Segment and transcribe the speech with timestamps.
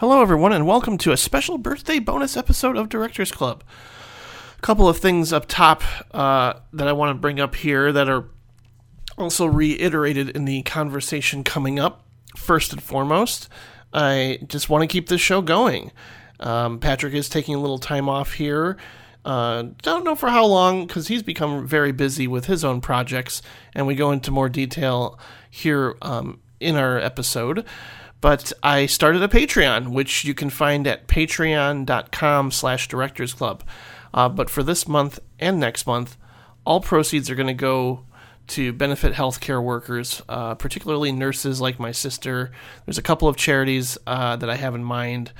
[0.00, 3.64] Hello, everyone, and welcome to a special birthday bonus episode of Directors Club.
[4.58, 8.06] A couple of things up top uh, that I want to bring up here that
[8.06, 8.26] are
[9.16, 12.04] also reiterated in the conversation coming up.
[12.36, 13.48] First and foremost,
[13.90, 15.92] I just want to keep this show going.
[16.40, 18.76] Um, Patrick is taking a little time off here.
[19.24, 23.40] Uh, don't know for how long because he's become very busy with his own projects,
[23.74, 25.18] and we go into more detail
[25.48, 27.64] here um, in our episode
[28.20, 33.62] but I started a Patreon, which you can find at patreon.com slash directors club.
[34.12, 36.16] Uh, but for this month and next month,
[36.64, 38.04] all proceeds are going to go
[38.48, 42.52] to benefit healthcare workers, uh, particularly nurses like my sister.
[42.84, 45.32] There's a couple of charities uh, that I have in mind.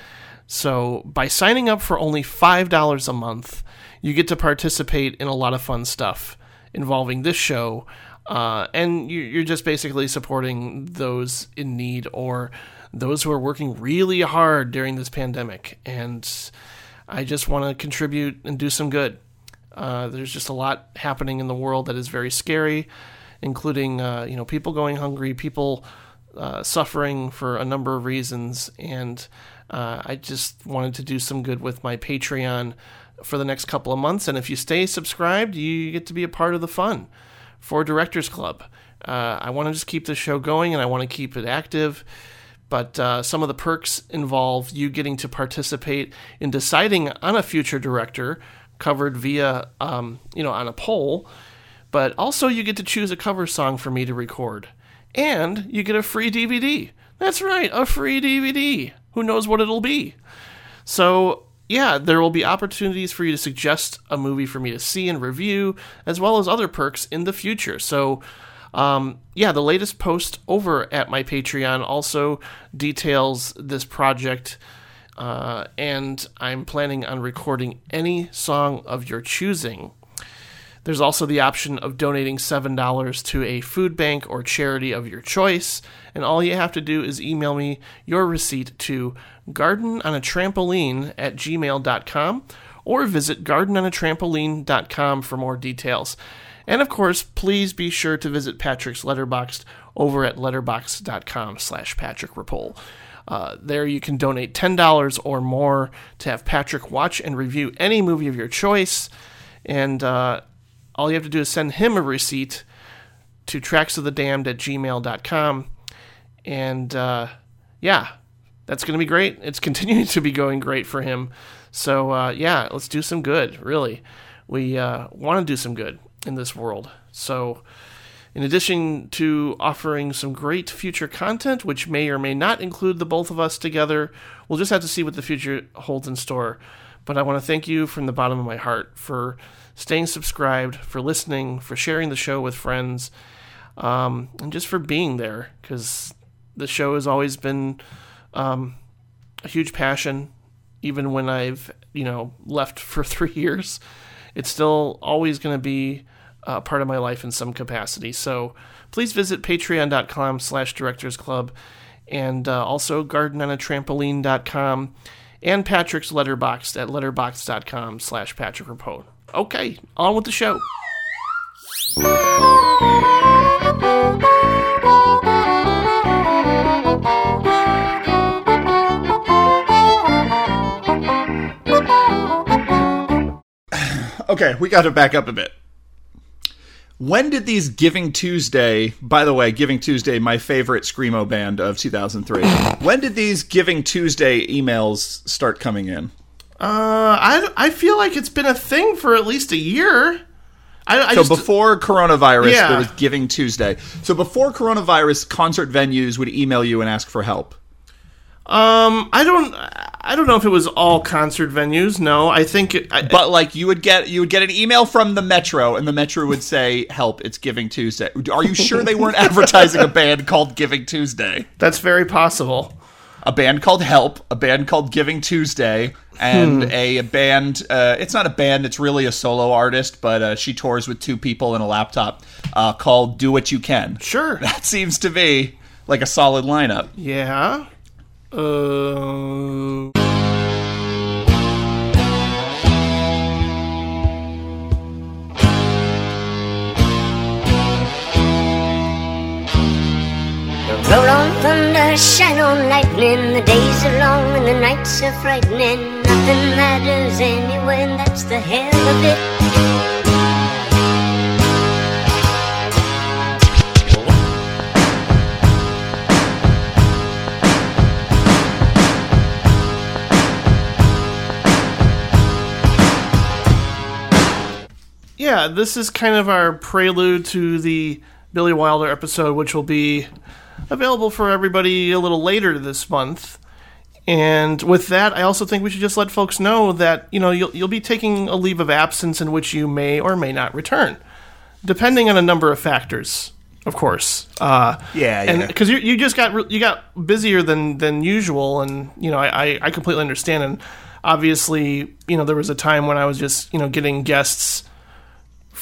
[0.46, 3.62] So by signing up for only $5 a month,
[4.00, 6.36] you get to participate in a lot of fun stuff
[6.72, 7.86] involving this show.
[8.28, 12.50] Uh, and you're just basically supporting those in need or
[12.92, 15.78] those who are working really hard during this pandemic.
[15.86, 16.28] And
[17.08, 19.18] I just want to contribute and do some good.
[19.72, 22.88] Uh, there's just a lot happening in the world that is very scary,
[23.42, 25.84] including uh, you know people going hungry, people
[26.36, 29.28] uh, suffering for a number of reasons, and
[29.70, 32.72] uh, I just wanted to do some good with my Patreon
[33.22, 34.28] for the next couple of months.
[34.28, 37.06] And if you stay subscribed, you get to be a part of the fun
[37.66, 38.62] for Directors Club.
[39.04, 41.44] Uh, I want to just keep the show going and I want to keep it
[41.44, 42.04] active.
[42.68, 47.42] But uh, some of the perks involve you getting to participate in deciding on a
[47.42, 48.38] future director
[48.78, 51.28] covered via, um, you know, on a poll.
[51.90, 54.68] But also, you get to choose a cover song for me to record.
[55.14, 56.90] And you get a free DVD.
[57.18, 58.92] That's right, a free DVD.
[59.14, 60.14] Who knows what it'll be?
[60.84, 64.78] So, yeah, there will be opportunities for you to suggest a movie for me to
[64.78, 67.78] see and review, as well as other perks in the future.
[67.78, 68.22] So,
[68.72, 72.40] um, yeah, the latest post over at my Patreon also
[72.76, 74.58] details this project.
[75.16, 79.92] Uh, and I'm planning on recording any song of your choosing.
[80.84, 85.20] There's also the option of donating $7 to a food bank or charity of your
[85.20, 85.82] choice,
[86.14, 89.16] and all you have to do is email me your receipt to
[89.50, 92.42] gardenonatrampoline at gmail.com
[92.84, 96.16] or visit gardenonatrampoline.com for more details.
[96.66, 99.64] And of course, please be sure to visit Patrick's Letterboxd
[99.96, 102.76] over at letterboxd.com slash Patrick Rapole.
[103.28, 108.00] Uh, there you can donate $10 or more to have Patrick watch and review any
[108.00, 109.08] movie of your choice.
[109.64, 110.42] And uh,
[110.94, 112.64] all you have to do is send him a receipt
[113.46, 115.66] to tracksofthedamned at gmail.com.
[116.44, 117.28] And uh,
[117.80, 118.08] yeah,
[118.66, 119.38] that's going to be great.
[119.42, 121.30] It's continuing to be going great for him.
[121.70, 124.02] So uh, yeah, let's do some good, really.
[124.48, 126.90] We uh, want to do some good in this world.
[127.12, 127.62] So,
[128.34, 133.06] in addition to offering some great future content, which may or may not include the
[133.06, 134.12] both of us together,
[134.46, 136.58] we'll just have to see what the future holds in store.
[137.06, 139.38] But I want to thank you from the bottom of my heart for
[139.74, 143.10] staying subscribed, for listening, for sharing the show with friends,
[143.78, 146.12] um, and just for being there because
[146.56, 147.80] the show has always been
[148.36, 148.76] um,
[149.42, 150.32] a huge passion.
[150.82, 153.80] Even when I've you know left for three years,
[154.34, 156.04] it's still always going to be
[156.46, 158.12] uh, part of my life in some capacity.
[158.12, 158.54] So
[158.92, 161.50] please visit patreon.com slash directors club
[162.08, 164.94] and uh, also gardenonatrampoline.com
[165.42, 169.04] and Patrick's Letterboxd at letterboxd.com slash Patrick.
[169.34, 170.60] Okay, on with the show.
[184.28, 185.52] Okay, we got to back up a bit.
[186.98, 191.76] When did these Giving Tuesday, by the way, Giving Tuesday, my favorite Screamo band of
[191.76, 192.42] 2003,
[192.84, 196.06] when did these Giving Tuesday emails start coming in?
[196.58, 200.22] Uh, I, I feel like it's been a thing for at least a year.
[200.86, 202.68] I, I so just, before coronavirus, Yeah.
[202.68, 203.76] there was Giving Tuesday.
[204.02, 207.54] So before coronavirus, concert venues would email you and ask for help.
[208.48, 211.98] Um, I don't, I don't know if it was all concert venues.
[211.98, 214.86] No, I think, it, I, But like you would get you would get an email
[214.86, 217.20] from the Metro, and the Metro would say, "Help!
[217.22, 221.46] It's Giving Tuesday." Are you sure they weren't advertising a band called Giving Tuesday?
[221.58, 222.72] that's very possible.
[223.24, 226.70] a band called Help, a band called Giving Tuesday, and Hmm.
[226.70, 227.62] a band.
[227.68, 231.00] Uh, it's not a band; it's really a solo artist, but uh, she tours with
[231.00, 232.22] two people and a laptop
[232.52, 234.36] uh, called "Do What You Can." Sure.
[234.36, 235.58] That seems to be
[235.88, 236.90] like a solid lineup.
[236.94, 237.66] Yeah.
[238.36, 238.42] Uh.
[250.84, 253.32] Roll on thunder, shine on lightning.
[253.32, 256.02] The days are long and the nights are frightening.
[256.02, 259.35] Nothing matters anyway, and that's the hell of it.
[275.46, 278.00] Yeah, this is kind of our prelude to the
[278.32, 280.06] Billy Wilder episode, which will be
[280.70, 283.38] available for everybody a little later this month.
[284.08, 287.30] And with that, I also think we should just let folks know that you know
[287.30, 290.54] you'll you'll be taking a leave of absence in which you may or may not
[290.54, 290.96] return,
[291.64, 293.32] depending on a number of factors,
[293.66, 294.28] of course.
[294.40, 295.46] Uh, Yeah, and yeah.
[295.48, 299.44] because you, you just got you got busier than than usual, and you know I,
[299.44, 300.44] I I completely understand.
[300.44, 300.62] And
[301.02, 304.62] obviously, you know there was a time when I was just you know getting guests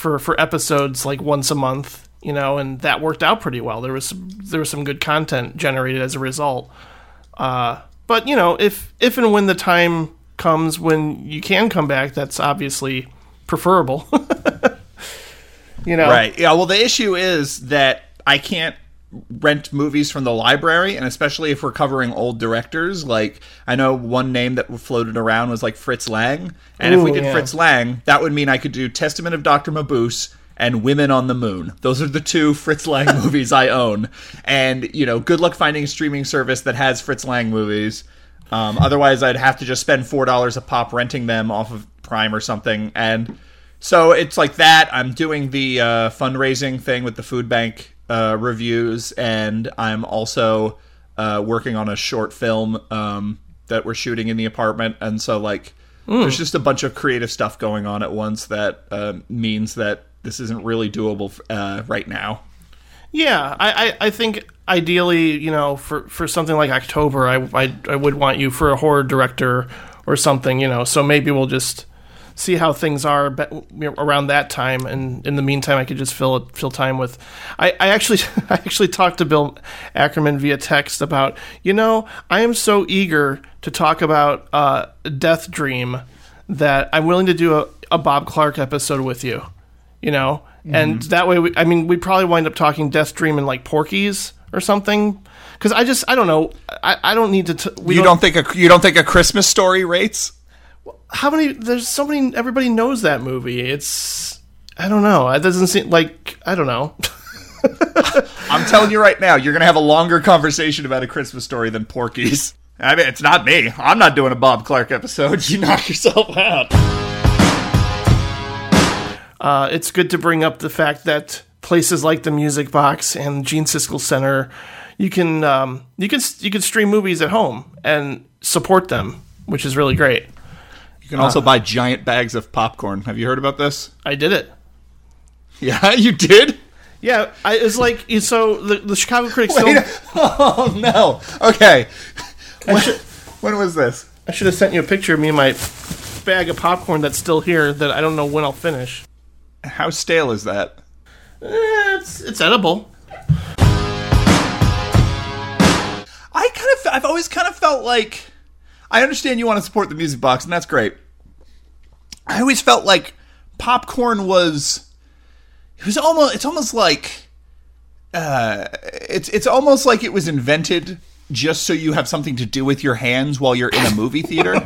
[0.05, 3.81] for for episodes like once a month, you know, and that worked out pretty well.
[3.81, 6.71] There was there was some good content generated as a result.
[7.39, 11.89] Uh, but you know, if if and when the time comes when you can come
[11.89, 13.09] back, that's obviously
[13.47, 14.07] preferable.
[15.87, 16.39] you know, Right.
[16.39, 16.53] Yeah.
[16.53, 18.77] Well, the issue is that I can't
[19.31, 23.05] rent movies from the library, and especially if we're covering old directors.
[23.05, 27.11] Like I know one name that floated around was like Fritz Lang, and if we
[27.11, 27.33] Ooh, did yeah.
[27.33, 30.35] Fritz Lang, that would mean I could do Testament of Doctor Mabuse.
[30.57, 31.73] And Women on the Moon.
[31.81, 34.09] Those are the two Fritz Lang movies I own.
[34.45, 38.05] And, you know, good luck finding a streaming service that has Fritz Lang movies.
[38.53, 42.33] Um, otherwise, I'd have to just spend $4 a pop renting them off of Prime
[42.33, 42.93] or something.
[42.95, 43.37] And
[43.81, 44.89] so it's like that.
[44.93, 50.79] I'm doing the uh, fundraising thing with the food bank uh, reviews, and I'm also
[51.17, 54.97] uh, working on a short film um, that we're shooting in the apartment.
[55.01, 55.75] And so, like,
[56.07, 60.05] there's just a bunch of creative stuff going on at once that uh, means that
[60.23, 62.43] this isn't really doable uh, right now.
[63.11, 67.75] Yeah, I, I, I think ideally, you know, for, for something like October, I, I
[67.89, 69.69] I would want you for a horror director
[70.07, 70.85] or something, you know.
[70.85, 71.87] So maybe we'll just
[72.35, 76.15] see how things are be, around that time, and in the meantime, I could just
[76.15, 77.19] fill it, fill time with.
[77.59, 78.19] I, I actually
[78.51, 79.59] I actually talked to Bill
[79.95, 84.87] Ackerman via text about, you know, I am so eager to talk about uh,
[85.19, 86.01] Death Dream
[86.49, 89.43] that I'm willing to do a, a Bob Clark episode with you
[90.05, 93.39] you know and that way we, i mean we'd probably wind up talking death dream
[93.39, 95.21] and like Porky's or something
[95.55, 96.53] because i just i don't know
[96.83, 99.03] i, I don't need to t- we You don't think a you don't think a
[99.03, 100.33] Christmas story rates?
[101.11, 104.41] How many there's so many everybody knows that movie it's
[104.77, 106.95] i don't know it doesn't seem like i don't know
[108.51, 111.71] I'm telling you right now, you're gonna have a longer conversation about a Christmas story
[111.71, 112.55] than Porky's.
[112.79, 113.73] I mean, it's not me.
[113.79, 115.49] I'm not doing a Bob Clark episode.
[115.49, 116.67] You knock yourself out.
[119.41, 123.47] uh, it's good to bring up the fact that places like the music box and
[123.47, 124.51] gene siskel center
[124.99, 129.65] you can um, you can you can stream movies at home and support them which
[129.65, 130.27] is really great
[131.05, 133.03] You can also buy giant bags of popcorn.
[133.03, 133.91] Have you heard about this?
[134.07, 134.51] i did it
[135.61, 136.59] Yeah, you did.
[137.03, 139.85] yeah I, it's like so the, the chicago critics Wait, film
[140.15, 141.21] oh no.
[141.47, 141.87] Okay.
[142.65, 142.83] When,
[143.43, 144.09] when was this?
[144.27, 145.53] I should have sent you a picture of me and my
[146.25, 149.05] bag of popcorn that's still here that I don't know when I'll finish.
[149.63, 150.79] How stale is that?
[151.43, 151.49] Eh,
[151.99, 152.91] it's it's edible.
[156.37, 158.25] I kind of, I've always kind of felt like,
[158.95, 160.95] I understand you want to support the music box, and that's great.
[162.29, 163.15] I always felt like
[163.59, 164.89] popcorn was,
[165.79, 167.11] it was almost, it's almost like,
[168.15, 168.69] uh,
[169.11, 170.99] it's it's almost like it was invented
[171.33, 174.23] just so you have something to do with your hands while you're in a movie
[174.23, 174.55] theater.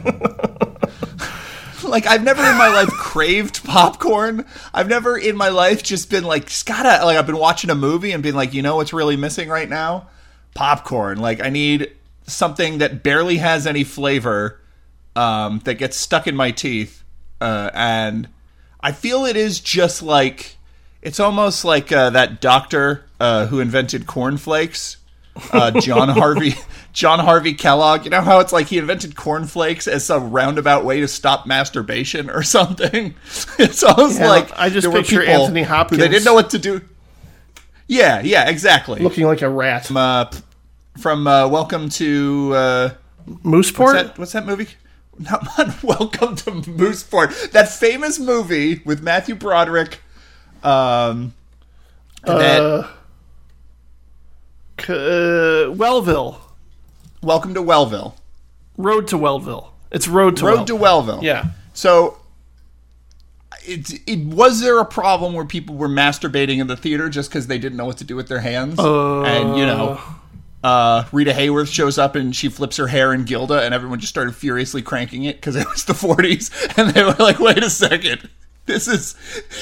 [1.85, 4.44] like I've never in my life craved popcorn.
[4.75, 8.12] I've never in my life just been like, gotta like I've been watching a movie
[8.12, 10.11] and been like, you know what's really missing right now?
[10.52, 11.18] Popcorn.
[11.18, 11.94] Like I need
[12.28, 14.61] something that barely has any flavor,
[15.16, 17.02] um, that gets stuck in my teeth,
[17.40, 18.28] uh, and
[18.80, 20.56] I feel it is just like
[21.02, 24.99] it's almost like uh, that doctor uh, who invented cornflakes,
[25.52, 26.54] uh, John Harvey.
[26.92, 28.04] John Harvey Kellogg.
[28.04, 32.28] You know how it's like he invented cornflakes as some roundabout way to stop masturbation
[32.28, 33.14] or something.
[33.58, 36.50] It's almost Yeah, like I just picture people Anthony who Hopkins They didn't know what
[36.50, 36.80] to do.
[37.87, 39.00] Yeah, yeah, exactly.
[39.00, 39.90] looking like a rat.
[39.94, 40.38] uh, p-
[40.99, 42.90] from uh, Welcome to uh,
[43.28, 43.78] Mooseport?
[43.78, 44.69] what's that, what's that movie?
[45.19, 47.50] Not, not Welcome to Mooseport.
[47.50, 50.00] That famous movie with Matthew Broderick.
[50.62, 51.35] Um,
[52.25, 52.88] and that- Uh,
[54.93, 56.38] uh, Wellville.
[57.21, 58.14] Welcome to Wellville.
[58.76, 59.71] Road to Wellville.
[59.90, 61.19] It's Road to Road to Wellville.
[61.19, 61.23] Wellville.
[61.25, 61.47] Yeah.
[61.75, 62.19] So,
[63.64, 67.49] it, it was there a problem where people were masturbating in the theater just because
[67.49, 68.78] they didn't know what to do with their hands?
[68.78, 70.00] and you know,
[70.62, 74.12] uh, Rita Hayworth shows up and she flips her hair in Gilda, and everyone just
[74.12, 77.71] started furiously cranking it because it was the 40s, and they were like, "Wait a
[77.71, 78.29] second,
[78.67, 79.15] this is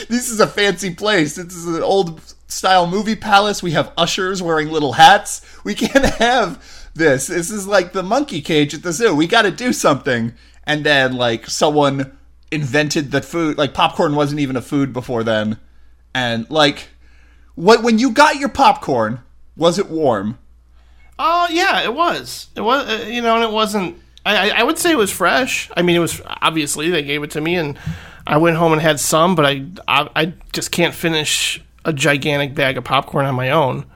[0.08, 1.36] this is a fancy place.
[1.36, 3.62] This is an old style movie palace.
[3.62, 5.42] We have ushers wearing little hats.
[5.64, 7.26] We can't have this.
[7.26, 9.14] This is like the monkey cage at the zoo.
[9.14, 10.34] We got to do something."
[10.68, 12.18] And then like someone
[12.50, 13.56] invented the food.
[13.56, 15.58] Like popcorn wasn't even a food before then,
[16.14, 16.88] and like
[17.54, 19.20] what when you got your popcorn,
[19.56, 20.38] was it warm?
[21.18, 22.48] Oh yeah, it was.
[22.54, 22.88] It was.
[22.88, 23.98] Uh, you know, and it wasn't.
[24.24, 25.70] I, I I would say it was fresh.
[25.76, 27.78] I mean, it was obviously they gave it to me, and
[28.26, 32.54] I went home and had some, but I I, I just can't finish a gigantic
[32.54, 33.86] bag of popcorn on my own.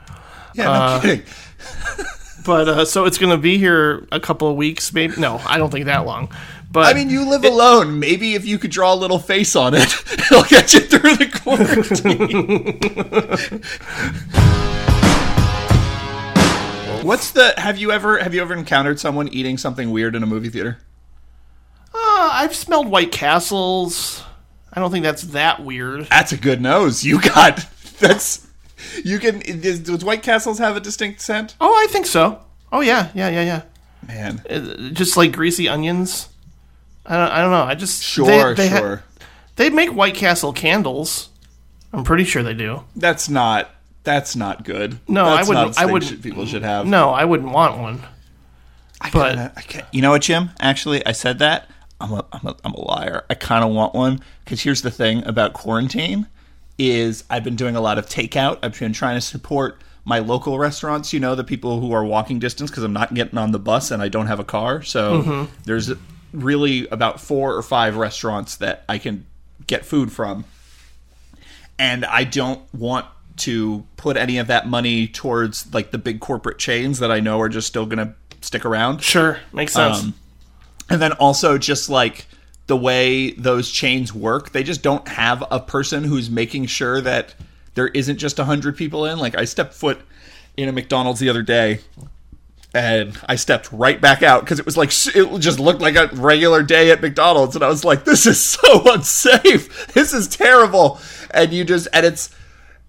[0.54, 1.24] Yeah, no kidding.
[2.44, 5.20] But uh, so it's going to be here a couple of weeks, maybe.
[5.20, 6.32] No, I don't think that long.
[6.72, 7.98] But I mean, you live alone.
[7.98, 11.28] Maybe if you could draw a little face on it, it'll get you through the
[13.52, 14.66] quarantine.
[17.02, 17.54] What's the?
[17.56, 20.78] Have you ever have you ever encountered someone eating something weird in a movie theater?
[21.94, 24.22] uh, I've smelled White Castles.
[24.72, 26.06] I don't think that's that weird.
[26.10, 27.04] That's a good nose.
[27.04, 27.66] You got
[27.98, 28.46] that's.
[29.04, 29.38] You can.
[29.60, 31.54] Does, does White Castles have a distinct scent?
[31.60, 32.40] Oh, I think so.
[32.72, 33.62] Oh yeah, yeah, yeah, yeah.
[34.06, 36.28] Man, Uh, Just like greasy onions.
[37.04, 37.62] I don't, I don't know.
[37.62, 39.02] I just sure, they, they ha- sure.
[39.56, 41.28] they make White Castle candles.
[41.92, 42.84] I'm pretty sure they do.
[42.96, 43.68] that's not.
[44.02, 44.98] That's not good.
[45.08, 46.86] No, I wouldn't- I wouldn't- People should have.
[46.86, 48.02] No, I wouldn't want one.
[49.00, 50.50] I But- kinda- I can't- you know what, Jim?
[50.60, 51.68] Actually, I said that.
[52.00, 53.24] I'm a, I'm a, I'm a liar.
[53.28, 56.26] I kind of want one because here's the thing about quarantine
[56.78, 58.58] is I've been doing a lot of takeout.
[58.62, 61.12] I've been trying to support my local restaurants.
[61.12, 63.90] You know, the people who are walking distance because I'm not getting on the bus
[63.90, 64.82] and I don't have a car.
[64.82, 65.52] So mm-hmm.
[65.64, 65.92] there's
[66.32, 69.26] really about four or five restaurants that I can
[69.66, 70.46] get food from
[71.78, 73.06] and I don't want
[73.40, 77.40] to put any of that money towards like the big corporate chains that I know
[77.40, 79.02] are just still going to stick around.
[79.02, 80.02] Sure, makes sense.
[80.02, 80.14] Um,
[80.88, 82.26] and then also just like
[82.66, 87.34] the way those chains work, they just don't have a person who's making sure that
[87.74, 89.18] there isn't just 100 people in.
[89.18, 90.00] Like I stepped foot
[90.56, 91.80] in a McDonald's the other day
[92.74, 96.08] and I stepped right back out because it was like it just looked like a
[96.14, 99.92] regular day at McDonald's, and I was like, "This is so unsafe.
[99.92, 101.00] This is terrible."
[101.32, 102.34] And you just and it's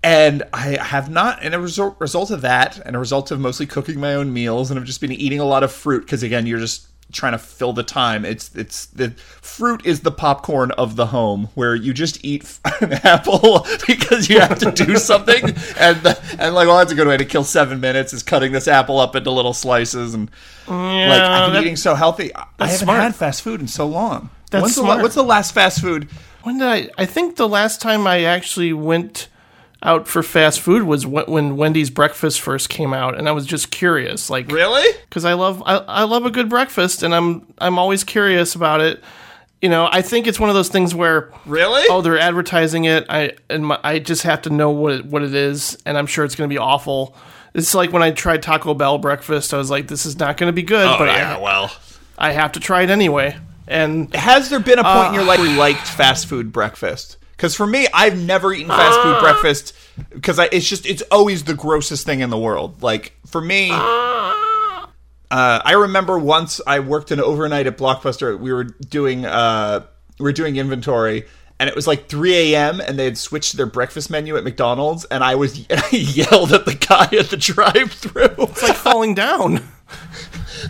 [0.03, 3.65] and I have not, and a result result of that, and a result of mostly
[3.65, 6.45] cooking my own meals, and I've just been eating a lot of fruit because again,
[6.47, 8.25] you're just trying to fill the time.
[8.25, 12.93] It's it's the fruit is the popcorn of the home where you just eat an
[13.03, 15.43] apple because you have to do something,
[15.77, 15.97] and
[16.39, 18.99] and like, well, that's a good way to kill seven minutes is cutting this apple
[18.99, 20.31] up into little slices and
[20.67, 22.33] like I've been eating so healthy.
[22.35, 23.01] I haven't smart.
[23.01, 24.29] had fast food in so long.
[24.49, 25.01] That's When's the smart.
[25.01, 26.09] what's the last fast food?
[26.43, 26.89] When did I?
[26.97, 29.27] I think the last time I actually went
[29.83, 33.71] out for fast food was when Wendy's breakfast first came out, and I was just
[33.71, 34.87] curious, like Really?
[35.09, 38.81] because I love I, I love a good breakfast, and I'm I'm always curious about
[38.81, 39.03] it.
[39.61, 41.83] You know, I think it's one of those things where Really?
[41.89, 45.23] oh they're advertising it, I and my, I just have to know what it, what
[45.23, 47.15] it is, and I'm sure it's going to be awful.
[47.53, 50.47] It's like when I tried Taco Bell breakfast, I was like, this is not going
[50.47, 51.71] to be good, Oh but yeah, I well.
[52.17, 53.35] I have to try it anyway.
[53.67, 56.51] And Has there been a point in your uh, life where you liked fast food
[56.51, 57.17] breakfast?
[57.41, 59.73] Because for me, I've never eaten fast food breakfast
[60.11, 62.83] because it's just it's always the grossest thing in the world.
[62.83, 63.79] Like for me, uh,
[65.31, 68.39] I remember once I worked an overnight at Blockbuster.
[68.39, 69.87] We were doing uh,
[70.19, 71.25] we were doing inventory.
[71.59, 72.79] And it was like 3 a.m.
[72.79, 76.65] and they had switched their breakfast menu at McDonald's, and I was I yelled at
[76.65, 78.35] the guy at the drive-through.
[78.37, 79.63] it's like falling down.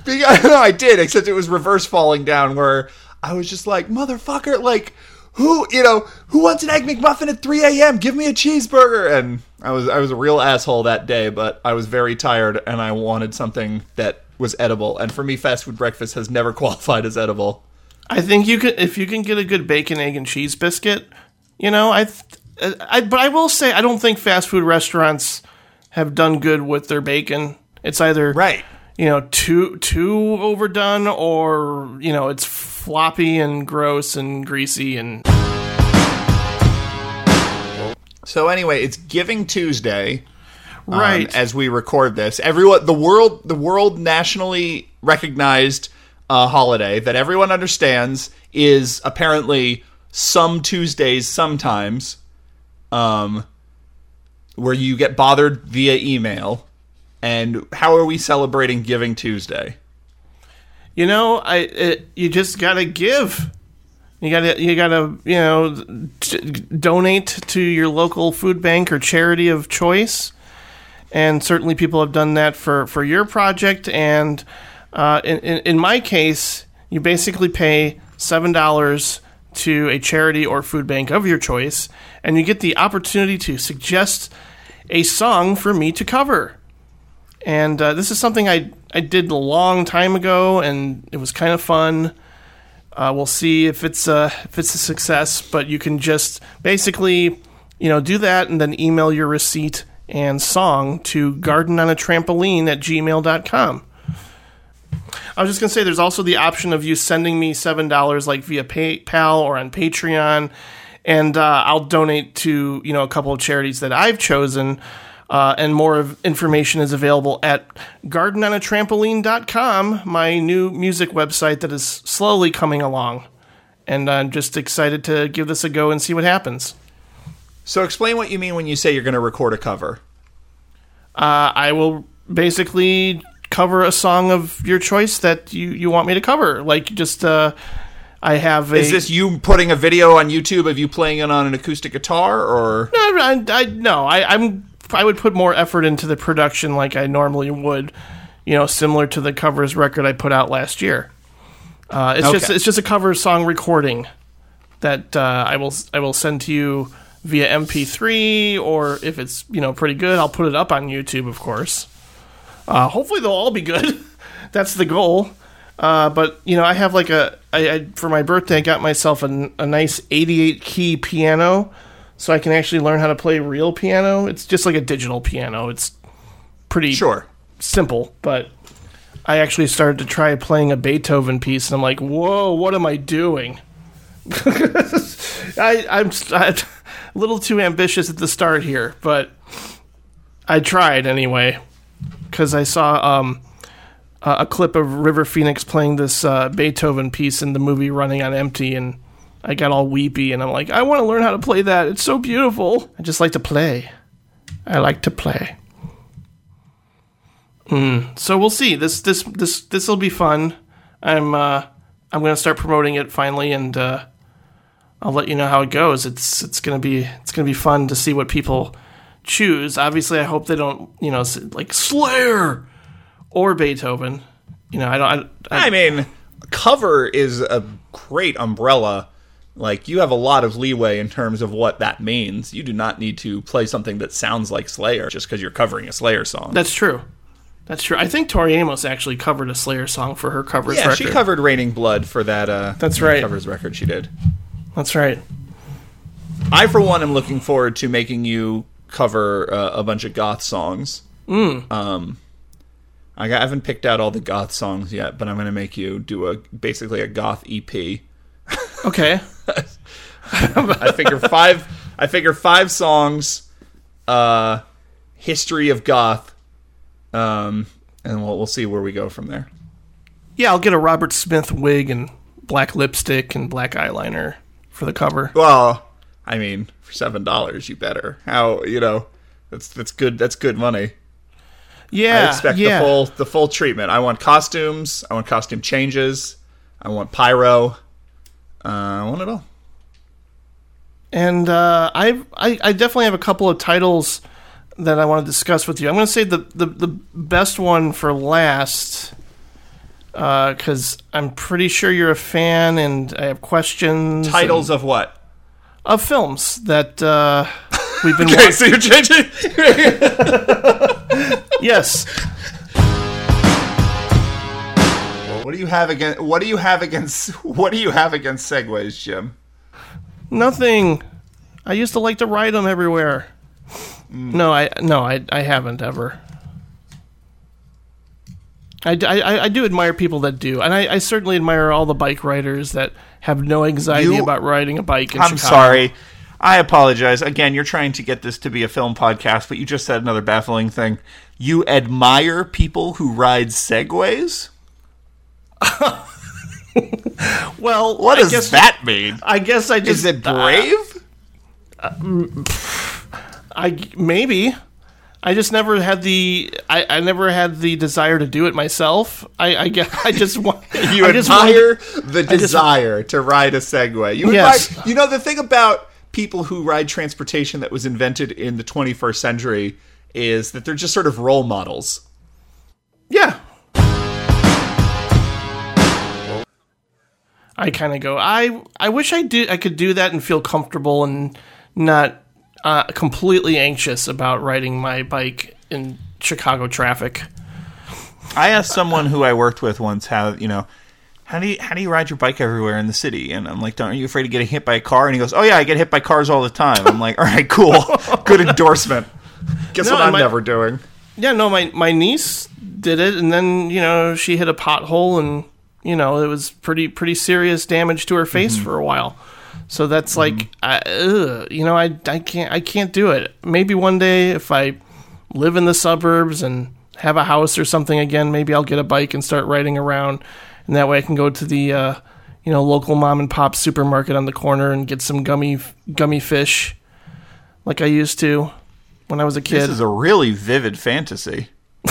[0.05, 2.89] Because, no, I did, except it was reverse falling down where
[3.21, 4.93] I was just like, motherfucker, like,
[5.33, 7.97] who, you know, who wants an egg McMuffin at 3 a.m.?
[7.97, 9.17] Give me a cheeseburger.
[9.17, 12.59] And I was, I was a real asshole that day, but I was very tired
[12.67, 14.97] and I wanted something that was edible.
[14.97, 17.63] And for me, fast food breakfast has never qualified as edible.
[18.09, 21.07] I think you could if you can get a good bacon, egg, and cheese biscuit.
[21.57, 25.41] You know, I, th- I but I will say I don't think fast food restaurants
[25.91, 27.55] have done good with their bacon.
[27.83, 28.65] It's either Right.
[28.97, 32.43] you know too too overdone or you know it's
[32.81, 35.23] floppy and gross and greasy and
[38.25, 40.23] So anyway, it's Giving Tuesday.
[40.87, 41.35] um, right.
[41.35, 42.39] as we record this.
[42.39, 45.89] Everyone, the world, the world nationally recognized
[46.27, 52.17] uh, holiday that everyone understands is apparently some Tuesdays sometimes,
[52.91, 53.45] um,
[54.55, 56.67] where you get bothered via email.
[57.21, 59.77] And how are we celebrating Giving Tuesday?
[60.95, 63.49] You know, I it, you just gotta give.
[64.19, 65.83] You gotta you gotta you know
[66.79, 70.31] donate to your local food bank or charity of choice.
[71.11, 73.89] and certainly people have done that for for your project.
[73.89, 74.43] And
[74.93, 79.21] uh, in, in in my case, you basically pay seven dollars
[79.53, 81.89] to a charity or food bank of your choice,
[82.23, 84.31] and you get the opportunity to suggest
[84.89, 86.57] a song for me to cover.
[87.45, 91.31] And uh, this is something I I did a long time ago, and it was
[91.31, 92.13] kind of fun.
[92.93, 97.39] Uh, we'll see if it's a if it's a success, but you can just basically,
[97.79, 103.85] you know, do that and then email your receipt and song to gardenonatrampoline at gmail.com.
[105.37, 108.27] I was just gonna say, there's also the option of you sending me seven dollars,
[108.27, 110.51] like via PayPal or on Patreon,
[111.05, 114.81] and uh, I'll donate to you know a couple of charities that I've chosen.
[115.31, 117.65] Uh, and more of information is available at
[118.05, 123.23] gardenonatrampoline.com, my new music website that is slowly coming along.
[123.87, 126.75] And I'm just excited to give this a go and see what happens.
[127.63, 129.99] So explain what you mean when you say you're going to record a cover.
[131.15, 136.13] Uh, I will basically cover a song of your choice that you, you want me
[136.13, 136.61] to cover.
[136.61, 137.53] Like, just, uh,
[138.21, 138.75] I have a.
[138.75, 141.93] Is this you putting a video on YouTube of you playing it on an acoustic
[141.93, 144.70] guitar, or No, I, I, no, I, I'm.
[144.93, 147.91] I would put more effort into the production like I normally would,
[148.45, 151.11] you know, similar to the covers record I put out last year.
[151.89, 154.07] Uh, it's just it's just a cover song recording
[154.79, 156.91] that uh, I will I will send to you
[157.23, 161.27] via MP3 or if it's you know pretty good, I'll put it up on YouTube,
[161.27, 161.87] of course.
[162.67, 164.03] Uh, hopefully they'll all be good.
[164.51, 165.31] That's the goal.
[165.77, 168.81] Uh, but you know, I have like a I, I for my birthday, I got
[168.81, 171.73] myself a, a nice 88 key piano,
[172.21, 174.27] so I can actually learn how to play real piano.
[174.27, 175.69] It's just like a digital piano.
[175.69, 175.93] It's
[176.69, 177.25] pretty sure?
[177.57, 178.49] simple, but
[179.25, 182.85] I actually started to try playing a Beethoven piece, and I'm like, whoa, what am
[182.85, 183.59] I doing?
[184.35, 186.53] I, I'm, I'm
[187.15, 189.31] a little too ambitious at the start here, but
[190.47, 191.57] I tried anyway
[192.29, 193.41] because I saw um,
[194.21, 198.35] a, clip of River Phoenix playing this uh, Beethoven piece in the movie Running on
[198.35, 198.99] Empty, and
[199.43, 201.87] I got all weepy, and I'm like, I want to learn how to play that.
[201.87, 202.91] It's so beautiful.
[202.97, 203.91] I just like to play.
[204.65, 205.57] I like to play.
[207.67, 208.75] Mm, so we'll see.
[208.75, 210.55] This this this this will be fun.
[211.01, 211.65] I'm uh,
[212.11, 214.05] I'm gonna start promoting it finally, and uh,
[215.01, 216.05] I'll let you know how it goes.
[216.05, 218.75] It's it's gonna be it's gonna be fun to see what people
[219.23, 219.77] choose.
[219.77, 221.23] Obviously, I hope they don't you know
[221.53, 222.67] like Slayer
[223.29, 224.21] or Beethoven.
[224.71, 225.29] You know, I don't.
[225.49, 226.05] I, I, I mean,
[226.51, 229.09] cover is a great umbrella.
[229.55, 232.53] Like you have a lot of leeway in terms of what that means.
[232.53, 235.87] You do not need to play something that sounds like Slayer just because you're covering
[235.87, 236.51] a Slayer song.
[236.53, 237.01] that's true.
[237.65, 237.95] That's true.
[237.97, 240.97] I think Tori Amos actually covered a Slayer song for her covers yeah, record.
[240.97, 242.49] she covered "Raining Blood" for that.
[242.49, 243.21] Uh, That's right.
[243.21, 244.09] Covers record she did.
[244.75, 245.19] That's right.
[246.51, 250.41] I, for one, am looking forward to making you cover uh, a bunch of goth
[250.41, 251.03] songs.
[251.27, 251.71] Mm.
[251.71, 252.17] Um,
[253.15, 255.99] I haven't picked out all the goth songs yet, but I'm going to make you
[255.99, 258.01] do a basically a goth EP.
[258.83, 259.19] Okay.
[260.33, 261.67] I figure five.
[261.97, 263.49] I figure five songs.
[264.07, 264.61] Uh,
[265.15, 266.33] history of goth.
[267.13, 267.67] Um,
[268.03, 269.49] and we'll we'll see where we go from there.
[270.35, 272.09] Yeah, I'll get a Robert Smith wig and
[272.43, 274.35] black lipstick and black eyeliner
[274.69, 275.31] for the cover.
[275.35, 275.87] Well,
[276.25, 278.17] I mean, for seven dollars, you better.
[278.25, 279.07] How you know?
[279.49, 280.17] That's that's good.
[280.17, 280.93] That's good money.
[281.91, 282.79] Yeah, I expect yeah.
[282.79, 283.91] the full the full treatment.
[283.91, 285.03] I want costumes.
[285.11, 286.37] I want costume changes.
[286.81, 287.75] I want pyro.
[288.63, 289.43] Uh, I want it all.
[291.13, 294.21] And uh, I've, I I definitely have a couple of titles
[294.77, 295.89] that I want to discuss with you.
[295.89, 299.13] I'm going to say the, the the best one for last
[300.13, 304.27] because I'm pretty sure you're a fan, and I have questions.
[304.29, 305.17] Titles of what?
[305.83, 307.45] of films that uh,
[308.03, 308.51] we've been Okay, watching.
[308.51, 309.25] so you're changing.
[311.61, 312.05] yes,
[315.51, 316.19] what do you have against?
[316.21, 317.29] What do you have against?
[317.43, 319.35] What do you have against segways, Jim?
[320.29, 321.03] nothing.
[321.65, 323.27] I used to like to ride them everywhere.
[324.11, 324.33] Mm.
[324.33, 326.19] No, I no, I I haven't ever.
[328.83, 331.93] I, I, I do admire people that do, and I, I certainly admire all the
[331.93, 335.13] bike riders that have no anxiety You- about riding a bike.
[335.13, 335.55] In I'm Chicago.
[335.55, 335.93] sorry.
[336.39, 337.21] I apologize.
[337.21, 340.01] Again, you're trying to get this to be a film podcast, but you just said
[340.01, 340.97] another baffling thing.
[341.37, 344.49] You admire people who ride segways?
[347.59, 349.19] Well, What I does that mean?
[349.21, 351.03] I guess I just Is it uh, brave?
[353.55, 354.55] I maybe.
[355.23, 359.25] I just never had the I, I never had the desire to do it myself.
[359.37, 363.53] I I guess I just want You I just admire wanted- the desire to ride
[363.53, 364.15] a Segway.
[364.17, 364.71] You Yes.
[364.71, 368.63] admire, you know the thing about people who ride transportation that was invented in the
[368.63, 369.77] 21st century
[370.13, 372.01] is that they're just sort of role models.
[377.61, 378.17] I kind of go.
[378.17, 379.49] I I wish I did.
[379.49, 381.37] I could do that and feel comfortable and
[381.75, 382.23] not
[382.63, 387.23] uh, completely anxious about riding my bike in Chicago traffic.
[388.35, 390.65] I asked someone who I worked with once how you know
[391.25, 393.31] how do you how do you ride your bike everywhere in the city?
[393.31, 395.07] And I'm like, don't are you afraid of getting hit by a car?
[395.07, 396.85] And he goes, oh yeah, I get hit by cars all the time.
[396.87, 397.75] I'm like, all right, cool,
[398.25, 399.07] good endorsement.
[399.73, 400.79] Guess No, what I I'm might- never doing.
[401.17, 402.47] Yeah, no, my my niece
[402.79, 405.43] did it, and then you know she hit a pothole, and
[405.83, 409.17] you know it was pretty pretty serious damage to her face for a while.
[409.67, 413.33] So that's like, I, ugh, you know, I I can't I can't do it.
[413.43, 414.75] Maybe one day if I
[415.33, 418.83] live in the suburbs and have a house or something again, maybe I'll get a
[418.83, 420.23] bike and start riding around,
[420.67, 421.95] and that way I can go to the uh,
[422.43, 425.57] you know local mom and pop supermarket on the corner and get some gummy
[425.93, 426.75] gummy fish,
[427.63, 428.51] like I used to
[429.07, 429.61] when I was a kid.
[429.61, 431.47] This is a really vivid fantasy.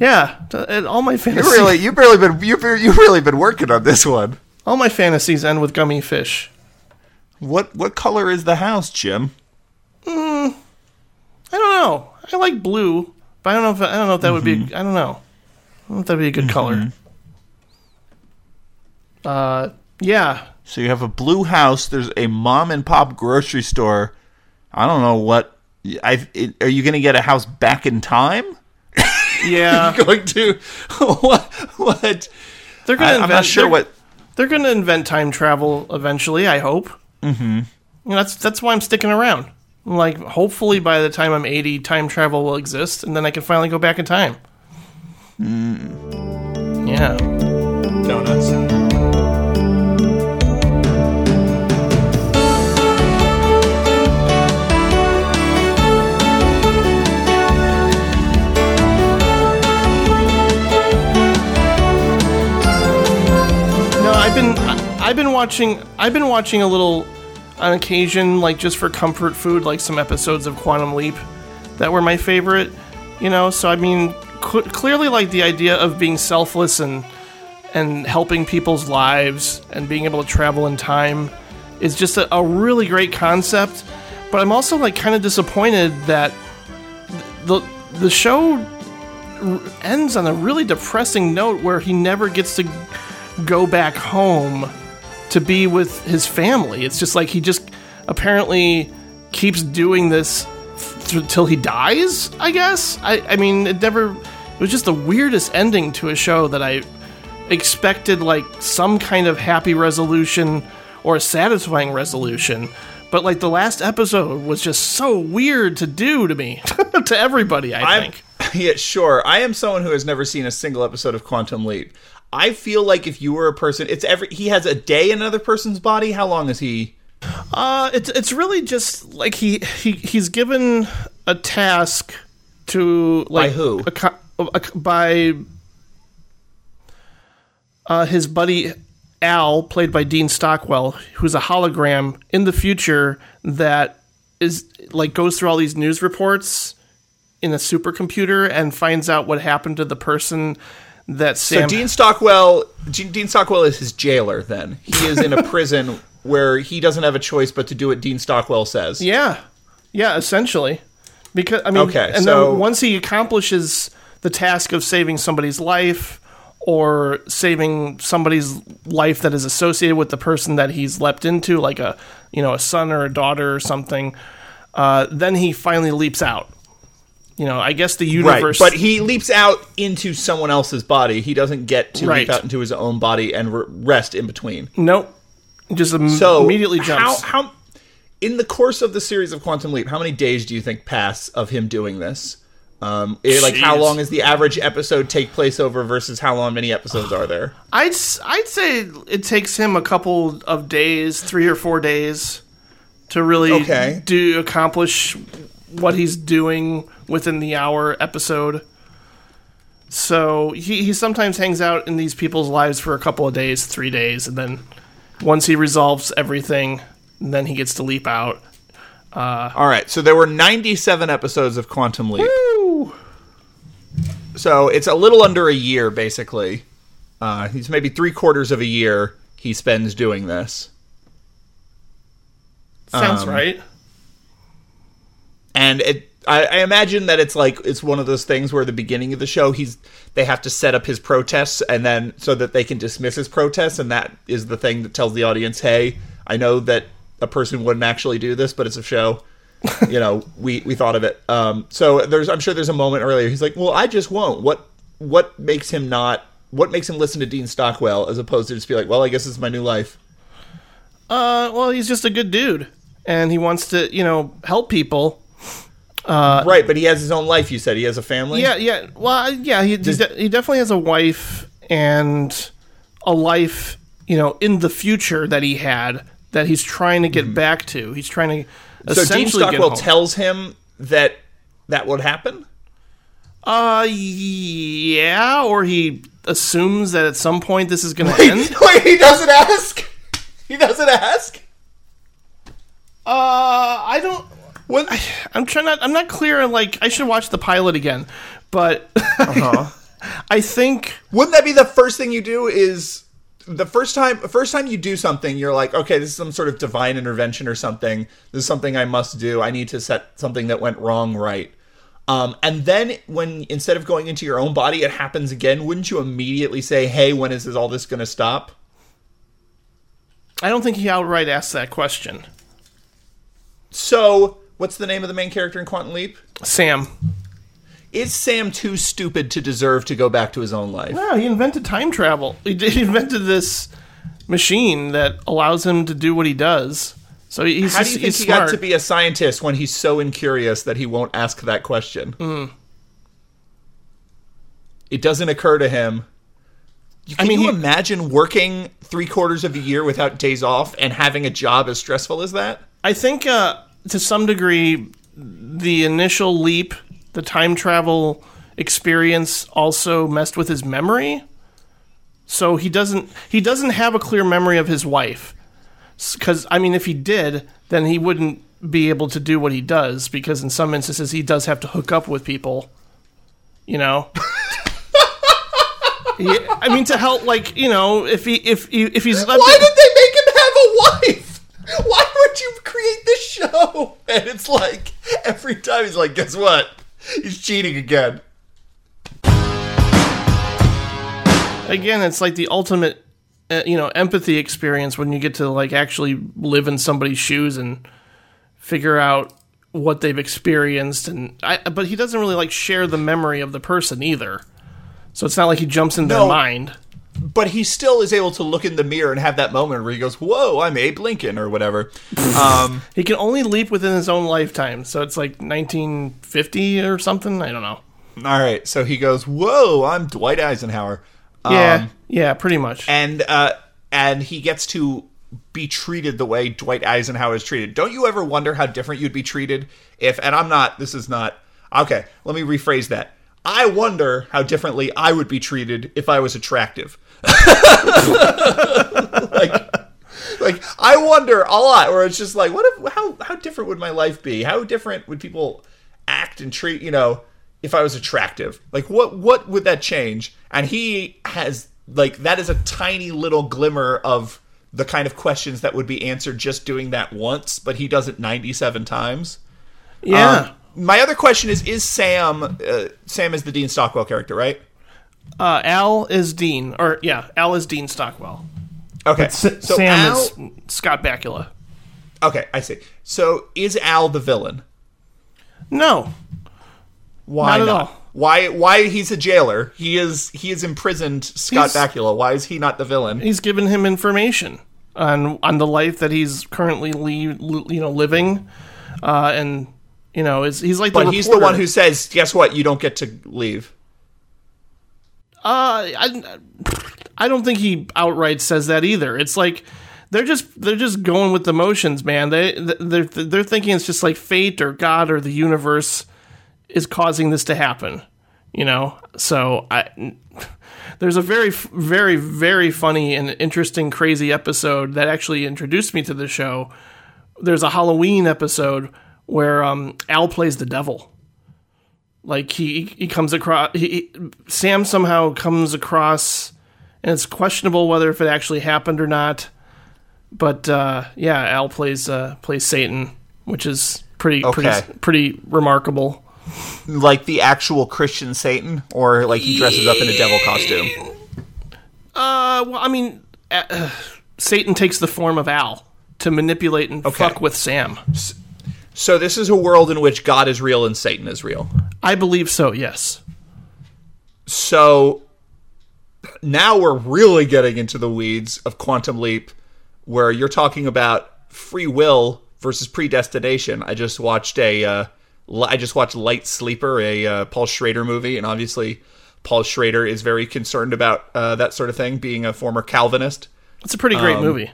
[0.00, 3.70] Yeah, and all my You fantasies, really, you've really been, you've, you've really been working
[3.70, 4.38] on this one.
[4.66, 6.50] all my fantasies end with gummy fish.
[7.38, 9.32] What what color is the house, Jim?
[10.06, 10.48] Hmm,
[11.52, 12.10] I don't know.
[12.32, 14.56] I like blue, but I don't know if I don't know if that would be.
[14.56, 14.74] Mm-hmm.
[14.74, 15.20] I don't know.
[15.20, 16.52] I don't know if that'd be a good mm-hmm.
[16.52, 16.92] color.
[19.24, 19.68] Uh,
[20.00, 21.88] yeah, So you have a blue house.
[21.88, 24.14] There's a mom and pop grocery store.
[24.72, 25.58] I don't know what.
[26.02, 26.28] I
[26.60, 28.56] are you going to get a house back in time?
[29.44, 29.96] Yeah.
[30.04, 30.54] Going to
[30.98, 31.42] what?
[31.76, 32.28] What?
[32.86, 33.22] they're gonna I, invent.
[33.22, 33.92] I'm not sure they're, what.
[34.36, 36.46] they're gonna invent time travel eventually.
[36.46, 36.90] I hope.
[37.22, 37.58] Mm-hmm.
[37.58, 37.64] You
[38.04, 39.46] know, that's that's why I'm sticking around.
[39.84, 43.42] Like, hopefully, by the time I'm 80, time travel will exist, and then I can
[43.42, 44.36] finally go back in time.
[45.38, 47.16] Yeah.
[48.06, 48.79] Donuts.
[64.30, 64.58] I've been
[65.00, 67.04] I've been watching I've been watching a little
[67.58, 71.16] on occasion, like just for comfort food, like some episodes of Quantum Leap
[71.78, 72.70] that were my favorite.
[73.20, 77.04] You know, so I mean, cl- clearly, like the idea of being selfless and
[77.74, 81.28] and helping people's lives and being able to travel in time
[81.80, 83.82] is just a, a really great concept.
[84.30, 86.32] But I'm also like kind of disappointed that
[87.46, 88.64] the the show
[89.82, 92.62] ends on a really depressing note where he never gets to
[93.40, 94.70] go back home
[95.30, 96.84] to be with his family.
[96.84, 97.70] It's just like he just
[98.08, 98.90] apparently
[99.32, 100.46] keeps doing this
[101.04, 102.30] th- till he dies.
[102.38, 102.98] I guess.
[103.02, 104.10] I I mean, it never.
[104.12, 106.82] It was just the weirdest ending to a show that I
[107.48, 110.62] expected like some kind of happy resolution
[111.02, 112.68] or a satisfying resolution.
[113.10, 116.62] But like the last episode was just so weird to do to me,
[117.06, 117.74] to everybody.
[117.74, 118.24] I I'm, think.
[118.54, 119.26] yeah, sure.
[119.26, 121.92] I am someone who has never seen a single episode of Quantum Leap.
[122.32, 125.20] I feel like if you were a person, it's every he has a day in
[125.20, 126.12] another person's body.
[126.12, 126.94] How long is he?
[127.52, 130.86] Uh, it's it's really just like he he he's given
[131.26, 132.14] a task
[132.66, 133.80] to like who?
[133.86, 135.34] a co- a- by
[137.86, 138.72] uh, his buddy
[139.20, 144.02] Al, played by Dean Stockwell, who's a hologram in the future that
[144.38, 146.74] is like goes through all these news reports
[147.42, 150.56] in a supercomputer and finds out what happened to the person
[151.16, 154.42] that So Dean Stockwell, Dean Dean Stockwell is his jailer.
[154.42, 157.88] Then he is in a prison where he doesn't have a choice but to do
[157.88, 159.00] what Dean Stockwell says.
[159.00, 159.40] Yeah,
[159.92, 160.80] yeah, essentially.
[161.34, 163.90] Because I mean, Okay, and so- then once he accomplishes
[164.22, 166.20] the task of saving somebody's life
[166.60, 171.78] or saving somebody's life that is associated with the person that he's leapt into, like
[171.78, 171.96] a
[172.32, 174.14] you know a son or a daughter or something,
[174.74, 176.50] uh, then he finally leaps out.
[177.40, 178.60] You know, I guess the universe.
[178.60, 181.22] Right, but he leaps out into someone else's body.
[181.22, 182.28] He doesn't get to Right.
[182.28, 184.68] leap out into his own body and re- rest in between.
[184.76, 185.08] nope,
[185.72, 187.22] just im- So immediately jumps.
[187.22, 187.50] How, how
[188.20, 190.84] in the course of the series of Quantum Leap, how many days do you think
[190.84, 192.36] pass of him doing this?
[192.82, 196.52] Um, eh, like how long does the average episode take place over versus how long
[196.52, 197.54] many episodes are there?
[197.72, 202.42] I'd I'd say it takes him a couple of days, three or four days,
[203.08, 204.02] to really Okay.
[204.04, 205.16] do accomplish
[205.72, 208.64] what he's doing within the hour episode.
[209.88, 213.66] So he he sometimes hangs out in these people's lives for a couple of days,
[213.66, 214.60] three days, and then
[215.20, 216.80] once he resolves everything,
[217.20, 218.40] then he gets to leap out.
[219.12, 222.30] All right, so there were 97 episodes of Quantum Leap.
[224.36, 226.62] So it's a little under a year, basically.
[227.20, 230.70] Uh, he's maybe three quarters of a year he spends doing this.
[232.88, 233.60] Sounds Um, right.
[235.54, 238.72] And it I, I imagine that it's like it's one of those things where the
[238.72, 239.78] beginning of the show he's
[240.14, 243.28] they have to set up his protests and then so that they can dismiss his
[243.28, 246.84] protests and that is the thing that tells the audience, hey, I know that
[247.20, 249.22] a person wouldn't actually do this, but it's a show.
[249.88, 251.20] you know, we we thought of it.
[251.28, 254.42] Um, so there's I'm sure there's a moment earlier he's like, well, I just won't.
[254.42, 254.66] What
[254.98, 256.26] what makes him not?
[256.50, 259.08] What makes him listen to Dean Stockwell as opposed to just be like, well, I
[259.08, 259.96] guess it's my new life.
[261.08, 262.68] Uh, well, he's just a good dude,
[263.06, 265.19] and he wants to, you know, help people.
[266.08, 267.50] Right, but he has his own life.
[267.50, 268.42] You said he has a family.
[268.42, 268.86] Yeah, yeah.
[268.94, 269.62] Well, yeah.
[269.62, 272.50] He he's de- he definitely has a wife and
[273.06, 277.34] a life, you know, in the future that he had that he's trying to get
[277.34, 277.92] back to.
[277.92, 278.50] He's trying to
[278.86, 278.94] Mm-hmm.
[278.94, 281.18] So Dean Stockwell tells him that
[281.68, 282.46] that would happen.
[283.44, 288.54] Uh, yeah, or he assumes that at some point this is going to end.
[288.60, 289.88] Wait, he doesn't ask.
[290.48, 291.42] He doesn't ask.
[293.06, 294.26] Uh, I don't.
[294.70, 295.12] What?
[295.34, 295.78] I'm trying not.
[295.82, 296.40] I'm not clear.
[296.40, 298.06] on, Like, I should watch the pilot again,
[298.50, 299.70] but Uh-huh.
[300.30, 302.46] I think Wouldn't that be the first thing you do?
[302.46, 303.04] Is
[303.46, 306.48] the first time first time you do something, you're like, okay, this is some sort
[306.48, 308.06] of divine intervention or something.
[308.32, 309.42] This is something I must do.
[309.42, 311.52] I need to set something that went wrong right.
[312.08, 315.64] Um, and then when instead of going into your own body, it happens again.
[315.64, 318.52] Wouldn't you immediately say, "Hey, when is this, all this going to stop?"
[320.42, 322.24] I don't think he outright asked that question.
[323.70, 326.18] So, what's the name of the main character in Quantum Leap?
[326.42, 326.86] Sam.
[327.92, 330.92] Is Sam too stupid to deserve to go back to his own life?
[330.94, 332.36] No, he invented time travel.
[332.44, 333.68] He, he invented this
[334.28, 336.94] machine that allows him to do what he does.
[337.30, 338.40] So he- he's How do just, you think he smart.
[338.48, 342.12] got to be a scientist when he's so incurious that he won't ask that question?
[342.12, 342.44] Hmm.
[344.90, 346.04] It doesn't occur to him.
[347.08, 350.74] Can I mean, you he- imagine working three quarters of a year without days off
[350.78, 352.62] and having a job as stressful as that?
[352.84, 353.56] I think uh,
[353.88, 356.74] to some degree, the initial leap,
[357.12, 358.24] the time travel
[358.56, 361.22] experience, also messed with his memory.
[362.26, 365.34] So he doesn't he doesn't have a clear memory of his wife.
[366.14, 369.60] Because I mean, if he did, then he wouldn't be able to do what he
[369.60, 370.08] does.
[370.08, 372.70] Because in some instances, he does have to hook up with people.
[373.66, 374.10] You know.
[376.20, 379.36] Yeah, I mean, to help, like you know, if he if he, if he's Why
[379.36, 381.40] did they make him have a wife?
[381.86, 382.09] Why
[382.40, 383.96] you create this show?
[384.08, 384.92] And it's like
[385.24, 386.68] every time he's like, guess what?
[387.22, 388.20] He's cheating again.
[391.70, 393.04] again it's like the ultimate
[393.48, 397.56] uh, you know empathy experience when you get to like actually live in somebody's shoes
[397.56, 397.86] and
[398.56, 399.32] figure out
[399.72, 403.60] what they've experienced and I, but he doesn't really like share the memory of the
[403.60, 404.40] person either
[405.12, 406.76] so it's not like he jumps in their mind
[407.18, 409.92] but he still is able to look in the mirror and have that moment where
[409.92, 411.90] he goes, "Whoa, I'm Abe Lincoln" or whatever.
[412.40, 417.42] Um, he can only leap within his own lifetime so it's like 1950 or something
[417.42, 417.80] i don't know
[418.24, 421.02] all right, so he goes, "Whoa, I'm Dwight Eisenhower."
[421.48, 423.52] yeah Um, yeah pretty much and uh,
[423.90, 425.04] and he gets to
[425.52, 427.74] be treated the way Dwight Eisenhower is treated.
[427.74, 429.68] Don't you ever wonder how different you'd be treated
[429.98, 430.18] if?
[430.22, 430.78] And I'm not.
[430.78, 431.38] This is not.
[431.74, 433.12] Okay, let me rephrase that.
[433.44, 436.98] I wonder how differently I would be treated if I was attractive.
[437.22, 437.32] like,
[440.40, 441.90] like I wonder a lot.
[441.90, 442.92] Where it's just like, what if?
[442.92, 444.42] How how different would my life be?
[444.42, 445.64] How different would people
[446.06, 446.82] act and treat?
[446.82, 447.22] You know,
[447.62, 450.34] if I was attractive, like what what would that change?
[450.50, 454.40] And he has like that is a tiny little glimmer of
[454.72, 458.06] the kind of questions that would be answered just doing that once, but he does
[458.08, 459.38] it ninety seven times.
[460.02, 464.34] yeah Um, my other question is: Is Sam uh, Sam is the Dean Stockwell character,
[464.34, 464.60] right?
[465.38, 468.44] uh, al is dean or yeah al is dean stockwell
[469.06, 470.32] Okay, S- so sam Al, is
[470.68, 471.48] scott bakula
[472.22, 472.78] okay, I see.
[473.04, 474.62] So is Al the villain?
[475.70, 476.12] no
[477.26, 477.80] Why Not not?
[477.88, 477.96] all.
[478.12, 478.48] Why?
[478.48, 479.72] Why he's a jailer?
[479.76, 480.30] He is.
[480.30, 482.16] He is imprisoned Scott He's- Bakula.
[482.16, 483.20] Why is he not the villain?
[483.20, 484.58] he's given him information
[484.96, 488.48] on on the life that he's currently le- you know living,
[489.00, 489.68] uh, and
[490.14, 492.54] you know is he's like the But he's the one who says, "Guess what?
[492.54, 493.72] You don't get to leave."
[495.42, 496.38] Uh, I,
[497.16, 499.16] I don't think he outright says that either.
[499.16, 499.64] It's like
[500.10, 502.30] they're just they're just going with the motions, man.
[502.30, 506.06] They they're they're thinking it's just like fate or God or the universe
[506.68, 508.02] is causing this to happen.
[508.52, 510.16] You know, so I
[510.98, 516.14] there's a very very very funny and interesting crazy episode that actually introduced me to
[516.14, 516.70] the show.
[517.40, 518.90] There's a Halloween episode
[519.30, 521.10] where um, Al plays the devil.
[522.22, 524.10] Like he he comes across he,
[524.48, 526.52] Sam somehow comes across,
[527.02, 529.48] and it's questionable whether if it actually happened or not.
[530.30, 534.60] But uh, yeah, Al plays uh, plays Satan, which is pretty Okay.
[534.82, 536.22] pretty pretty remarkable.
[536.86, 540.88] Like the actual Christian Satan, or like he dresses up in a devil costume.
[542.14, 543.88] Uh, well, I mean, uh,
[544.36, 545.86] Satan takes the form of Al
[546.18, 547.16] to manipulate and Okay.
[547.28, 547.98] fuck with Sam.
[548.94, 551.68] So this is a world in which God is real and Satan is real.
[552.02, 552.72] I believe so.
[552.72, 553.22] Yes.
[554.46, 555.22] So
[556.42, 559.52] now we're really getting into the weeds of Quantum Leap,
[560.04, 563.82] where you're talking about free will versus predestination.
[563.82, 565.04] I just watched a, uh,
[565.66, 569.02] I just watched Light Sleeper, a uh, Paul Schrader movie, and obviously
[569.44, 573.48] Paul Schrader is very concerned about uh, that sort of thing, being a former Calvinist.
[573.84, 574.72] It's a pretty great Um, movie.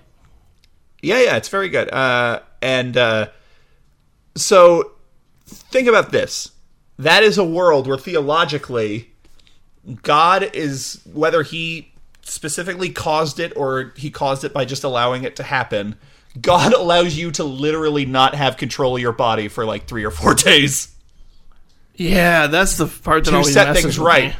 [1.02, 1.92] Yeah, yeah, it's very good.
[1.92, 3.28] Uh, and uh,
[4.36, 4.92] so
[5.46, 6.52] think about this.
[6.98, 9.12] That is a world where theologically,
[10.02, 15.36] God is, whether he specifically caused it or he caused it by just allowing it
[15.36, 15.96] to happen,
[16.40, 20.10] God allows you to literally not have control of your body for like three or
[20.10, 20.94] four days
[21.94, 24.30] Yeah, that's the part that to always set messes things right.
[24.30, 24.36] me.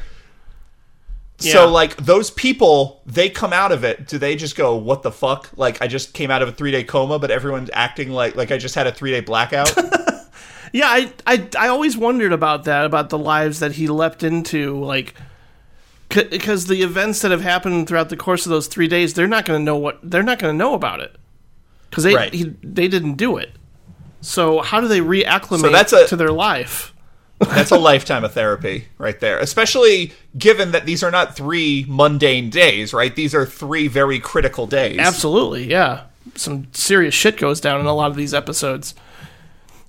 [1.38, 4.08] So like those people, they come out of it.
[4.08, 6.70] Do they just go, "What the fuck?" Like I just came out of a three
[6.70, 9.72] day coma, but everyone's acting like like I just had a three day blackout.
[10.72, 14.78] Yeah, I, I I always wondered about that about the lives that he leapt into,
[14.84, 15.14] like
[16.08, 19.44] because the events that have happened throughout the course of those three days, they're not
[19.44, 21.14] going to know what they're not going to know about it
[21.88, 22.34] because they Right.
[22.34, 23.52] he, they didn't do it.
[24.20, 26.92] So how do they reacclimate So that's a- to their life?
[27.38, 29.38] That's a lifetime of therapy right there.
[29.38, 33.14] Especially given that these are not three mundane days, right?
[33.14, 34.98] These are three very critical days.
[34.98, 36.04] Absolutely, yeah.
[36.34, 38.94] Some serious shit goes down in a lot of these episodes.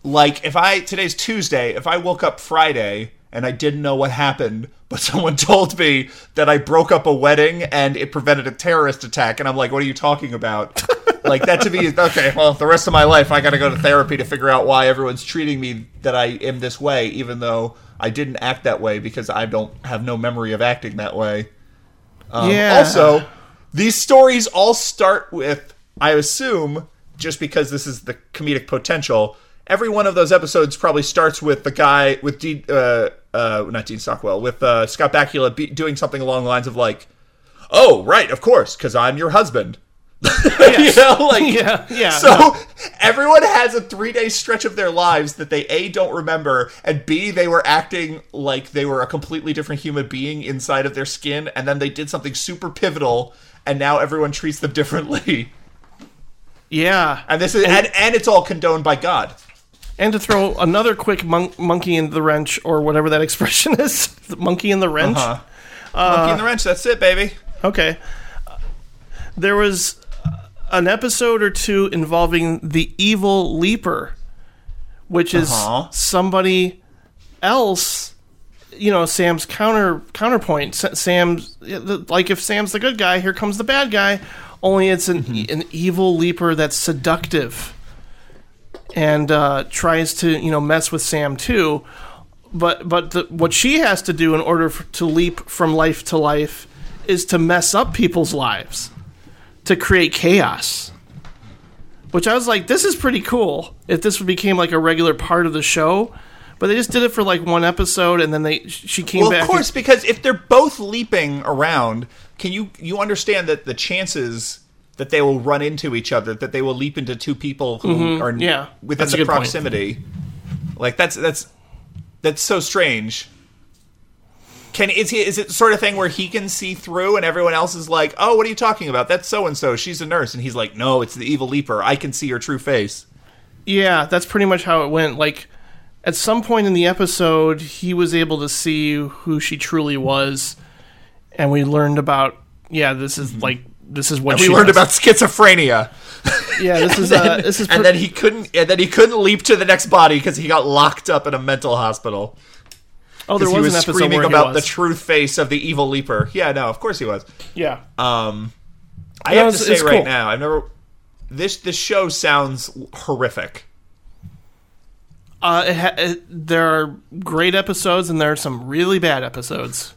[0.04, 4.12] Like if I today's Tuesday, if I woke up Friday and I didn't know what
[4.12, 8.52] happened, but someone told me that I broke up a wedding and it prevented a
[8.52, 10.84] terrorist attack, and I'm like, what are you talking about?
[11.24, 12.34] like that to me is okay.
[12.36, 14.66] Well, the rest of my life I got to go to therapy to figure out
[14.66, 18.80] why everyone's treating me that I am this way, even though I didn't act that
[18.82, 21.50] way because I don't have no memory of acting that way.
[22.32, 22.78] Um, yeah.
[22.78, 23.28] Also,
[23.74, 26.88] these stories all start with, I assume,
[27.18, 29.38] just because this is the comedic potential.
[29.68, 33.86] Every one of those episodes probably starts with the guy with Dean, uh, uh, not
[33.86, 37.08] Dean Stockwell, with uh, Scott Bakula be- doing something along the lines of like,
[37.70, 39.78] "Oh, right, of course, because I'm your husband."
[40.24, 42.10] you know, like yeah, yeah.
[42.10, 42.56] so no.
[43.00, 47.06] everyone has a three day stretch of their lives that they A don't remember and
[47.06, 51.06] B they were acting like they were a completely different human being inside of their
[51.06, 55.52] skin and then they did something super pivotal and now everyone treats them differently.
[56.70, 57.22] yeah.
[57.30, 59.36] And this is and, and it's all condoned by God.
[60.00, 64.08] And to throw another quick mon- monkey in the wrench, or whatever that expression is,
[64.08, 65.18] the monkey in the wrench.
[65.18, 65.40] Huh.
[65.94, 67.34] Monkey in the wrench, that's it, baby.
[67.64, 67.98] Okay.
[69.36, 70.00] There was
[70.72, 74.14] an episode or two involving the evil leaper,
[75.08, 75.90] which is Uh-huh.
[75.92, 76.82] somebody
[77.42, 78.14] else.
[78.76, 80.76] You know, Sam's counter counterpoint.
[80.76, 84.20] Sam's like if Sam's the good guy, here comes the bad guy.
[84.62, 85.52] Only it's an mm-hmm.
[85.52, 87.74] an evil leaper that's seductive
[88.98, 91.84] and uh, tries to you know mess with Sam too.
[92.52, 96.04] But but the, what she has to do in order f- to leap from life
[96.06, 96.66] to life
[97.06, 98.90] is to mess up people's lives,
[99.66, 100.92] to create chaos.
[102.12, 103.76] Which I was like, this is pretty cool.
[103.88, 106.16] If this became like a regular part of the show,
[106.58, 109.32] but they just did it for like one episode, and then they she came Well,
[109.32, 109.42] back.
[109.44, 112.08] of course, because if they're both leaping around,
[112.40, 114.62] can you you understand that the chances
[114.98, 118.22] that they will run into each other, that they will leap into two people who
[118.22, 118.42] are Mm-hmm.
[118.42, 119.38] yeah, within the good point.
[119.38, 120.04] proximity,
[120.78, 121.48] like that's that's
[122.22, 123.30] that's so strange.
[124.74, 127.26] Can is he is it the sort of thing where he can see through and
[127.26, 129.08] everyone else is like, oh, what are you talking about?
[129.08, 129.76] That's so and so.
[129.76, 131.82] She's a nurse, and he's like, no, it's the evil leaper.
[131.82, 133.08] I can see her true face.
[133.66, 135.18] Yeah, that's pretty much how it went.
[135.18, 135.48] Like,
[136.04, 140.56] at some point in the episode, he was able to see who she truly was,
[141.32, 142.38] and we learned about.
[142.70, 144.50] Yeah, this is like this is what Mm-hmm.
[144.52, 144.76] We learned does.
[144.78, 145.92] about schizophrenia.
[146.62, 149.44] Yeah, this is uh, this is and then he couldn't and then he couldn't leap
[149.44, 152.38] to the next body because he got locked up in a mental hospital
[153.30, 154.64] oh, there because he was, was an episode screaming where he about was.
[154.64, 157.80] the truth face of the evil leaper yeah no of course he was yeah.
[157.98, 158.52] um
[159.26, 160.04] i No, have to say right cool.
[160.04, 160.64] now i've never
[161.32, 163.66] this this show sounds horrific
[165.42, 169.94] Uh, it ha- it, there are great episodes and there are some really bad episodes.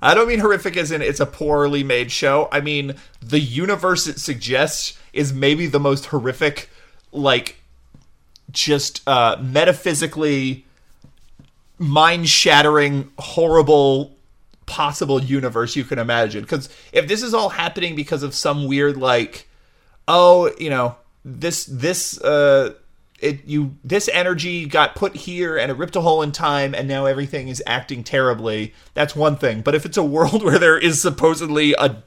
[0.00, 2.48] I don't mean horrific as in it's a poorly made show.
[2.52, 6.68] I mean the universe it suggests is maybe the most horrific,
[7.12, 7.56] like
[8.50, 10.64] just uh, metaphysically
[11.78, 14.16] mind shattering, horrible
[14.66, 16.42] possible universe you can imagine.
[16.42, 19.48] Because if this is all happening because of some weird like,
[20.08, 22.74] oh, you know, this this uh
[23.18, 26.86] it you this energy got put here and it ripped a hole in time and
[26.86, 28.74] now everything is acting terribly.
[28.94, 29.62] That's one thing.
[29.62, 32.02] But if it's a world where there is supposedly a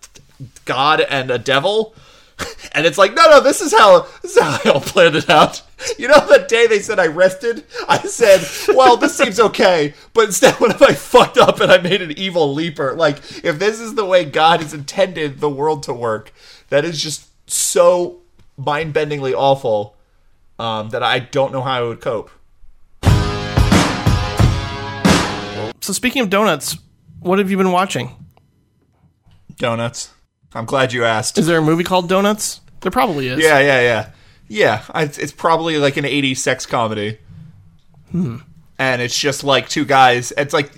[0.65, 1.95] god and a devil,
[2.73, 5.29] and it's like, no, no, this is how this is how I all planned it
[5.29, 5.61] out.
[5.97, 8.41] You know, the day they said I rested, I said,
[8.75, 9.93] well, this seems okay.
[10.13, 12.93] But instead, what if I fucked up and I made an evil leaper?
[12.93, 16.33] Like, if this is the way God has intended the world to work,
[16.69, 18.19] that is just so
[18.57, 19.95] mind-bendingly awful
[20.59, 22.29] um, that I don't know how I would cope.
[25.81, 26.77] So speaking of donuts,
[27.19, 28.11] what have you been watching?
[29.55, 30.13] Donuts.
[30.53, 31.37] I'm glad you asked.
[31.37, 32.61] Is there a movie called Donuts?
[32.81, 33.39] There probably is.
[33.39, 34.09] Yeah, yeah, yeah,
[34.47, 34.83] yeah.
[34.91, 37.19] I, it's probably like an '80s sex comedy.
[38.11, 38.37] Hmm.
[38.77, 40.31] And it's just like two guys.
[40.37, 40.71] It's like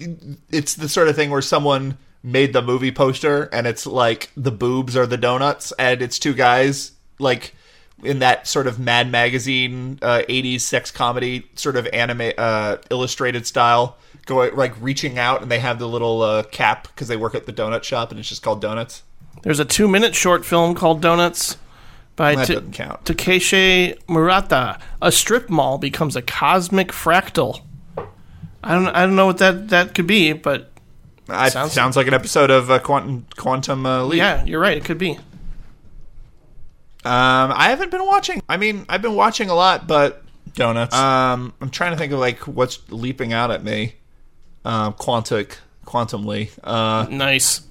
[0.49, 4.51] it's the sort of thing where someone made the movie poster, and it's like the
[4.51, 7.53] boobs are the donuts, and it's two guys like
[8.04, 13.45] in that sort of Mad Magazine uh, '80s sex comedy sort of anime uh, illustrated
[13.47, 17.36] style, going like reaching out, and they have the little uh, cap because they work
[17.36, 19.04] at the donut shop, and it's just called donuts.
[19.43, 21.58] There's a two minute short film called Donuts
[22.16, 23.06] by That doesn't count.
[23.06, 24.78] Takeshi Murata.
[25.02, 27.62] A strip mall becomes a cosmic fractal.
[28.64, 30.72] I don't I don't know what that, that could be, but
[31.30, 34.18] It Sounds- sounds, like an episode of uh, Quantum Quantum uh, Leap.
[34.20, 34.78] yeah, you're right.
[34.78, 35.18] It could be.
[37.04, 38.41] Um, I haven't been watching.
[38.47, 40.24] I mean, I've been watching a lot, but
[40.54, 40.95] Donuts.
[40.95, 43.95] um, I'm trying to think of like what's leaping out at me.
[44.64, 46.52] Um, quantic, quantumly.
[46.64, 47.62] Uh, Nice.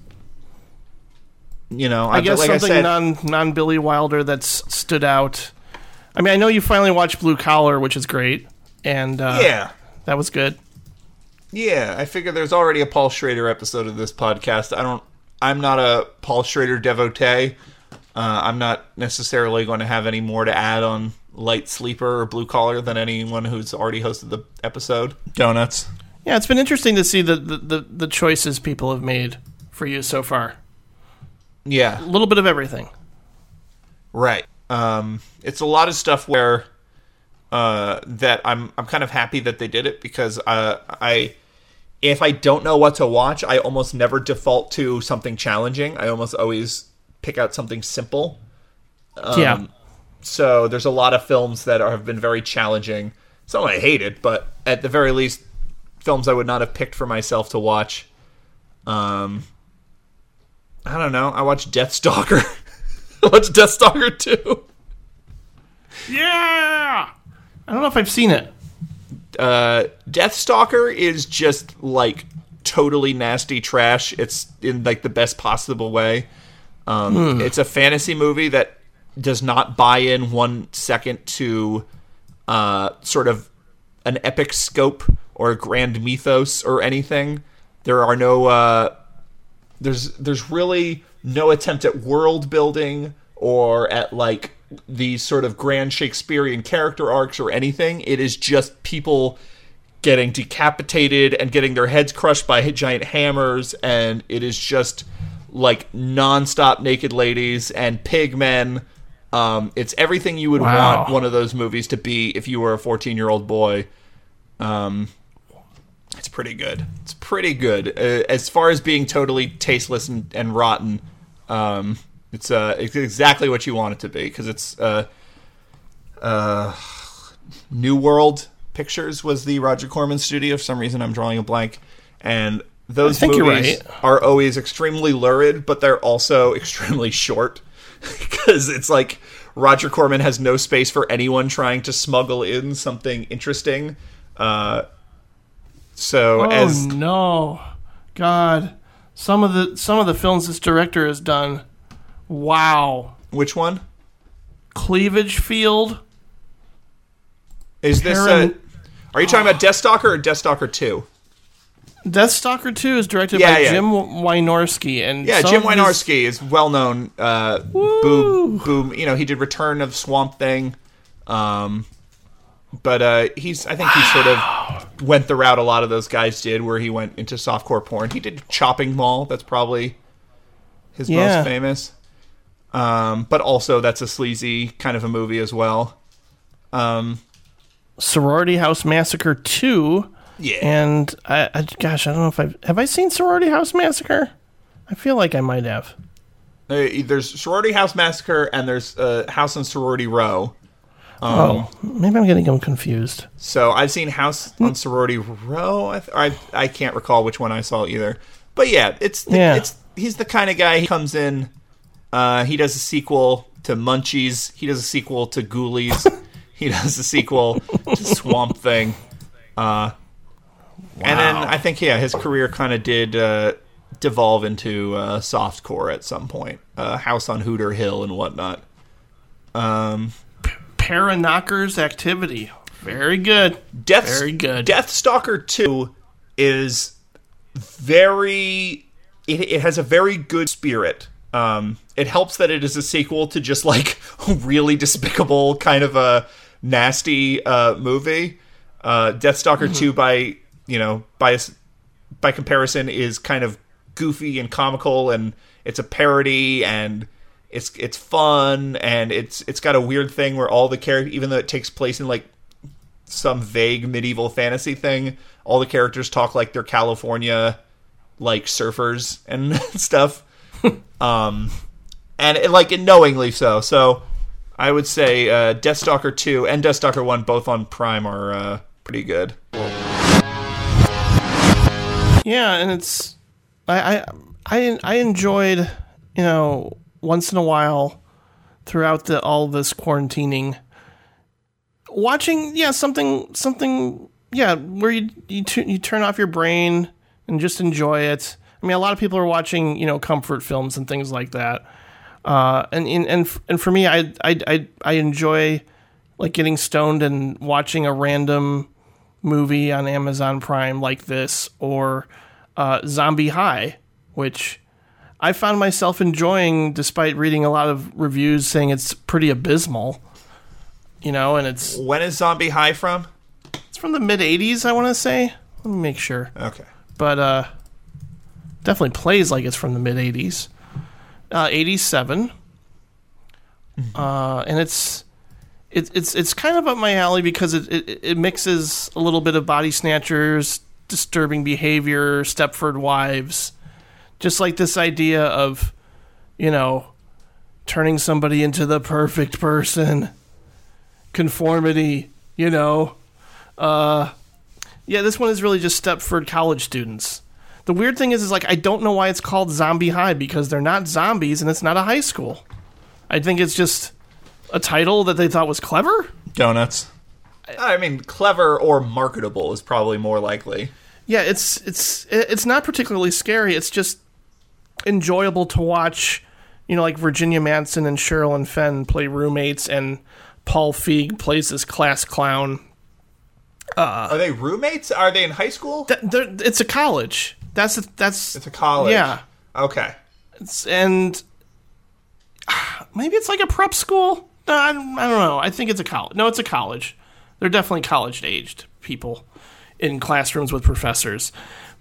[1.69, 5.51] you know, I guess like I something said, non non Billy Wilder that's stood out.
[6.15, 8.47] I mean, I know you finally watched Blue Collar, which is great,
[8.83, 9.71] and uh, yeah,
[10.05, 10.57] that was good.
[11.53, 11.95] yeah.
[11.97, 14.75] I figure there's already a Paul Schrader episode of this podcast.
[14.77, 15.01] I don't.
[15.41, 17.55] I'm not a Paul Schrader devotee.
[18.15, 22.25] Uh, I'm not necessarily going to have any more to add on Light Sleeper or
[22.25, 25.15] Blue Collar than anyone who's already hosted the episode.
[25.33, 25.87] Donuts.
[26.25, 29.37] Yeah, it's been interesting to see the the, the, the choices people have made
[29.71, 30.55] for you so far.
[31.63, 32.89] Yeah, A little bit of everything.
[34.13, 34.45] Right.
[34.69, 36.65] Um, it's a lot of stuff where
[37.51, 41.35] uh, that I'm I'm kind of happy that they did it because uh, I
[42.01, 45.97] if I don't know what to watch, I almost never default to something challenging.
[45.97, 46.85] I almost always
[47.21, 48.39] pick out something simple.
[49.17, 49.65] yeah.
[50.21, 53.11] So there's a lot of films that are, have been very challenging.
[53.47, 55.41] Some I hated, but at the very least,
[55.99, 58.07] films I would not have picked for myself to watch.
[58.87, 59.43] Um,
[60.85, 61.29] I don't know.
[61.29, 62.43] I watched Deathstalker.
[63.23, 64.63] I watched Deathstalker too.
[66.09, 67.09] Yeah.
[67.67, 68.53] I don't know if I've seen it.
[69.39, 72.25] uh, Deathstalker is just like
[72.63, 74.13] totally nasty trash.
[74.17, 76.27] It's in like the best possible way.
[76.87, 78.77] Um, It's a fantasy movie that
[79.19, 81.85] does not buy in one second to
[82.47, 83.49] uh, sort of
[84.05, 85.03] an epic scope
[85.35, 87.43] or a grand mythos or anything.
[87.83, 88.95] There are no uh,
[89.79, 94.51] there's there's really no attempt at world building or at like
[94.87, 98.01] these sort of grand Shakespearean character arcs or anything.
[98.01, 99.37] It is just people
[100.01, 105.03] getting decapitated and getting their heads crushed by giant hammers, and it is just
[105.51, 108.81] like nonstop naked ladies and pig men.
[109.33, 110.97] Um, it's everything you would Wow.
[110.99, 113.87] want one of those movies to be if you were a 14 year old boy.
[114.59, 115.07] Um,
[116.17, 116.85] it's pretty good.
[117.03, 117.89] It's pretty good.
[117.97, 121.01] Uh, as far as being totally tasteless and, and rotten,
[121.49, 121.97] um,
[122.31, 125.07] it's uh, it's exactly what you want it to be because it's uh,
[126.21, 126.75] uh,
[127.69, 130.57] New World Pictures was the Roger Corman studio.
[130.57, 131.79] For some reason, I'm drawing a blank,
[132.21, 132.61] and
[132.93, 134.03] those movies right.
[134.03, 137.61] are always extremely lurid, but they're also extremely short
[138.01, 139.19] because it's like
[139.55, 143.95] Roger Corman has no space for anyone trying to smuggle in something interesting.
[144.37, 144.83] Uh,
[145.93, 147.61] so Oh as no,
[148.15, 148.75] God!
[149.13, 151.63] Some of the some of the films this director has done.
[152.27, 153.81] Wow, which one
[154.73, 155.99] Cleavage Field.
[157.81, 158.17] is this?
[158.17, 158.59] Parent-
[159.13, 161.03] are you talking about Deathstalker or Deathstalker Two?
[162.05, 163.71] Deathstalker Two is directed Yeah, by yeah.
[163.71, 167.11] Jim Wynorski, and Yeah, Jim his- Wynorski is well known.
[167.17, 168.93] Uh, boom, boom.
[168.93, 170.75] You know, he did Return of Swamp Thing.
[171.27, 171.85] Um,
[172.83, 176.07] but uh, he's, I think he sort of went the route a lot of those
[176.07, 178.09] guys did, where he went into softcore porn.
[178.09, 179.25] He did Chopping Mall.
[179.25, 179.95] That's probably
[180.93, 181.35] his Yeah.
[181.37, 181.91] most famous.
[182.73, 185.97] Um, but also that's a sleazy kind of a movie as well.
[186.71, 187.19] Um,
[187.99, 190.09] Sorority House Massacre Two,
[190.41, 190.57] yeah.
[190.61, 194.29] and I, I gosh, I don't know if I've have I seen Sorority House Massacre.
[194.89, 195.93] I feel like I might have.
[196.69, 200.55] Uh, there's Sorority House Massacre and there's uh, House and Sorority Row.
[201.21, 203.25] oh, maybe I'm getting them confused.
[203.37, 205.87] So I've seen House on Sorority Row.
[205.87, 208.17] I, th- I I can't recall which one I saw either.
[208.55, 209.55] But yeah, it's the, Yeah.
[209.55, 210.79] it's he's the kind of guy.
[210.79, 211.49] He comes in.
[212.11, 214.51] Uh, he does a sequel to Munchies.
[214.53, 216.05] He does a sequel to Ghoulies.
[216.53, 218.95] he does a sequel to Swamp Thing.
[219.55, 219.91] Uh,
[220.99, 223.53] And then I think yeah, his career kind of did uh,
[223.99, 226.59] devolve into uh, softcore at some point.
[226.77, 228.63] Uh, House on Hooter Hill and whatnot.
[229.55, 230.13] Um,
[230.77, 232.51] Paranokers activity.
[232.79, 233.59] Very good.
[233.85, 234.65] Death, Very good.
[234.65, 235.93] Deathstalker 2
[236.37, 236.95] is
[237.55, 238.85] very.
[239.27, 241.07] It, it has a very good spirit.
[241.33, 245.95] Um, it helps that it is a sequel to just like really despicable kind of
[245.95, 246.27] a
[246.61, 248.39] nasty uh, movie.
[248.83, 250.37] Uh, Deathstalker 2 by
[250.71, 251.37] you know by
[252.21, 253.57] by comparison is kind of
[253.95, 255.33] goofy and comical and
[255.65, 257.07] it's a parody and
[257.49, 261.29] it's it's fun and it's it's got a weird thing where all the characters even
[261.29, 262.25] though it takes place in like
[263.05, 265.17] some vague medieval fantasy thing.
[265.43, 267.59] All the characters talk like they're California
[268.19, 270.23] like surfers and stuff.
[271.01, 271.49] um
[272.17, 273.59] and it, like knowingly so.
[273.61, 274.03] So
[274.57, 279.03] I would say uh Deathstalker 2 and Deathstalker 1 both on Prime are uh pretty
[279.03, 279.33] good.
[282.25, 283.15] Yeah, and it's
[283.67, 284.05] I I
[284.45, 285.59] I, I enjoyed
[286.15, 288.01] you know once in a while
[288.65, 290.57] throughout the all this quarantining
[291.89, 296.89] watching yeah something something yeah where you you, tu- you turn off your brain
[297.27, 298.37] and just enjoy it.
[298.61, 301.31] I mean, a lot of people are watching you know comfort films and things like
[301.31, 301.65] that.
[302.23, 305.63] Uh, and and and and for me, I I I, I enjoy
[306.17, 308.67] like getting stoned and watching a random
[309.21, 312.07] movie on Amazon Prime like this or
[312.57, 313.77] uh, Zombie High,
[314.13, 314.59] which
[315.19, 320.01] I found myself enjoying despite reading a lot of reviews saying it's pretty abysmal.
[321.01, 323.07] You know, and it's When is Zombie High from?
[323.69, 325.33] it's from the mid '80s, I want to say.
[325.63, 326.63] Let me make sure, Okay.
[326.97, 327.43] but uh,
[328.63, 330.47] definitely plays like it's from the mid '80s,
[331.31, 332.31] uh, '87,
[333.95, 335.03] uh, and it's
[335.71, 339.21] it, it's it's kind of up my alley because it, it it mixes a little
[339.21, 343.53] bit of body snatchers, disturbing behavior, Stepford Wives,
[344.19, 345.73] just like this idea of,
[346.37, 346.87] you know,
[347.65, 350.09] turning somebody into the perfect person,
[351.13, 352.95] conformity, you know,
[353.57, 354.11] uh,
[354.85, 357.21] yeah, this one is really just Stepford college students.
[357.65, 360.49] The weird thing is, is like I don't know why it's called Zombie High because
[360.49, 362.45] they're not zombies and it's not a high school.
[363.09, 363.93] I think it's just
[364.51, 366.07] a title that they thought was clever.
[366.33, 366.89] Donuts.
[367.59, 370.69] I mean, clever or marketable is probably more likely.
[371.05, 373.55] Yeah, it's it's it's not particularly scary.
[373.55, 373.99] It's just
[374.85, 376.23] enjoyable to watch.
[376.67, 379.99] You know, like Virginia Madsen and Sherilyn Fenn play roommates, and
[380.45, 382.59] Paul Feig plays this class clown.
[383.75, 384.91] Are they roommates?
[384.91, 385.85] Are they in high school?
[385.85, 385.99] Th-
[386.41, 387.37] It's a college.
[387.53, 388.91] That's that's It's a college.
[388.93, 389.19] yeah.
[389.55, 389.93] Okay.
[390.39, 391.21] It's, and
[392.47, 394.29] ah, maybe it's like a prep school.
[394.47, 395.39] No, I, don't- I don't know.
[395.39, 396.15] I think it's a college.
[396.15, 396.97] No, it's a college.
[397.39, 399.25] They're definitely college aged people
[399.79, 401.31] in classrooms with professors.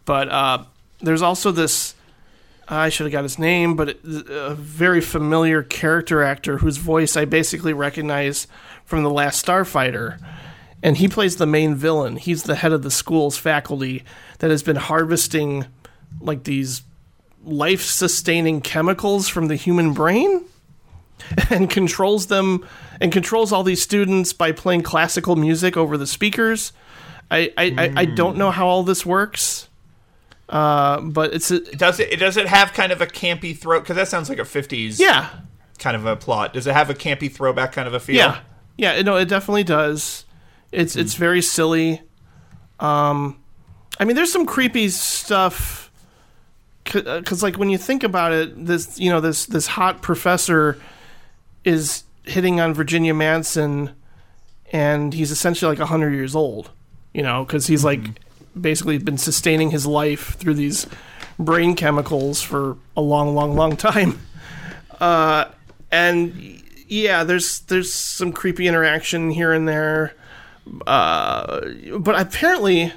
[0.04, 0.64] But uh,
[1.00, 1.94] there's also this.
[2.68, 7.24] I should have got his name, but a very familiar character actor whose voice I
[7.24, 8.46] basically recognize
[8.84, 10.18] from The Last Starfighter.
[10.82, 12.16] And he plays the main villain.
[12.16, 14.04] He's the head of the school's faculty
[14.38, 15.66] that has been harvesting
[16.20, 16.82] like these
[17.44, 20.44] life sustaining chemicals from the human brain
[21.50, 22.66] and controls them
[23.00, 26.72] and controls all these students by playing classical music over the speakers.
[27.30, 29.68] I, I, I, I don't know how all this works.
[30.48, 32.18] Uh, but it's a, Does it?
[32.18, 33.80] Does it have kind of a campy throw?
[33.80, 35.30] Because that sounds like a '50s yeah,
[35.78, 36.54] kind of a plot.
[36.54, 38.16] Does it have a campy throwback kind of a feel?
[38.16, 38.40] yeah,
[38.76, 39.00] yeah.
[39.02, 40.24] No, it definitely does.
[40.72, 42.02] It's it's very silly.
[42.80, 43.40] Um,
[44.00, 45.92] I mean, there's some creepy stuff
[46.84, 50.80] because, like, when you think about it, this you know this this hot professor
[51.64, 53.92] is hitting on Virginia Madsen,
[54.72, 56.70] and he's essentially like hundred years old.
[57.12, 58.20] You know, because he's like
[58.58, 60.86] basically been sustaining his life through these
[61.38, 64.18] brain chemicals for a long, long, long time.
[65.00, 65.50] Uh,
[65.90, 70.14] and yeah, there's there's some creepy interaction here and there.
[70.86, 71.62] Uh,
[71.98, 72.92] but apparently,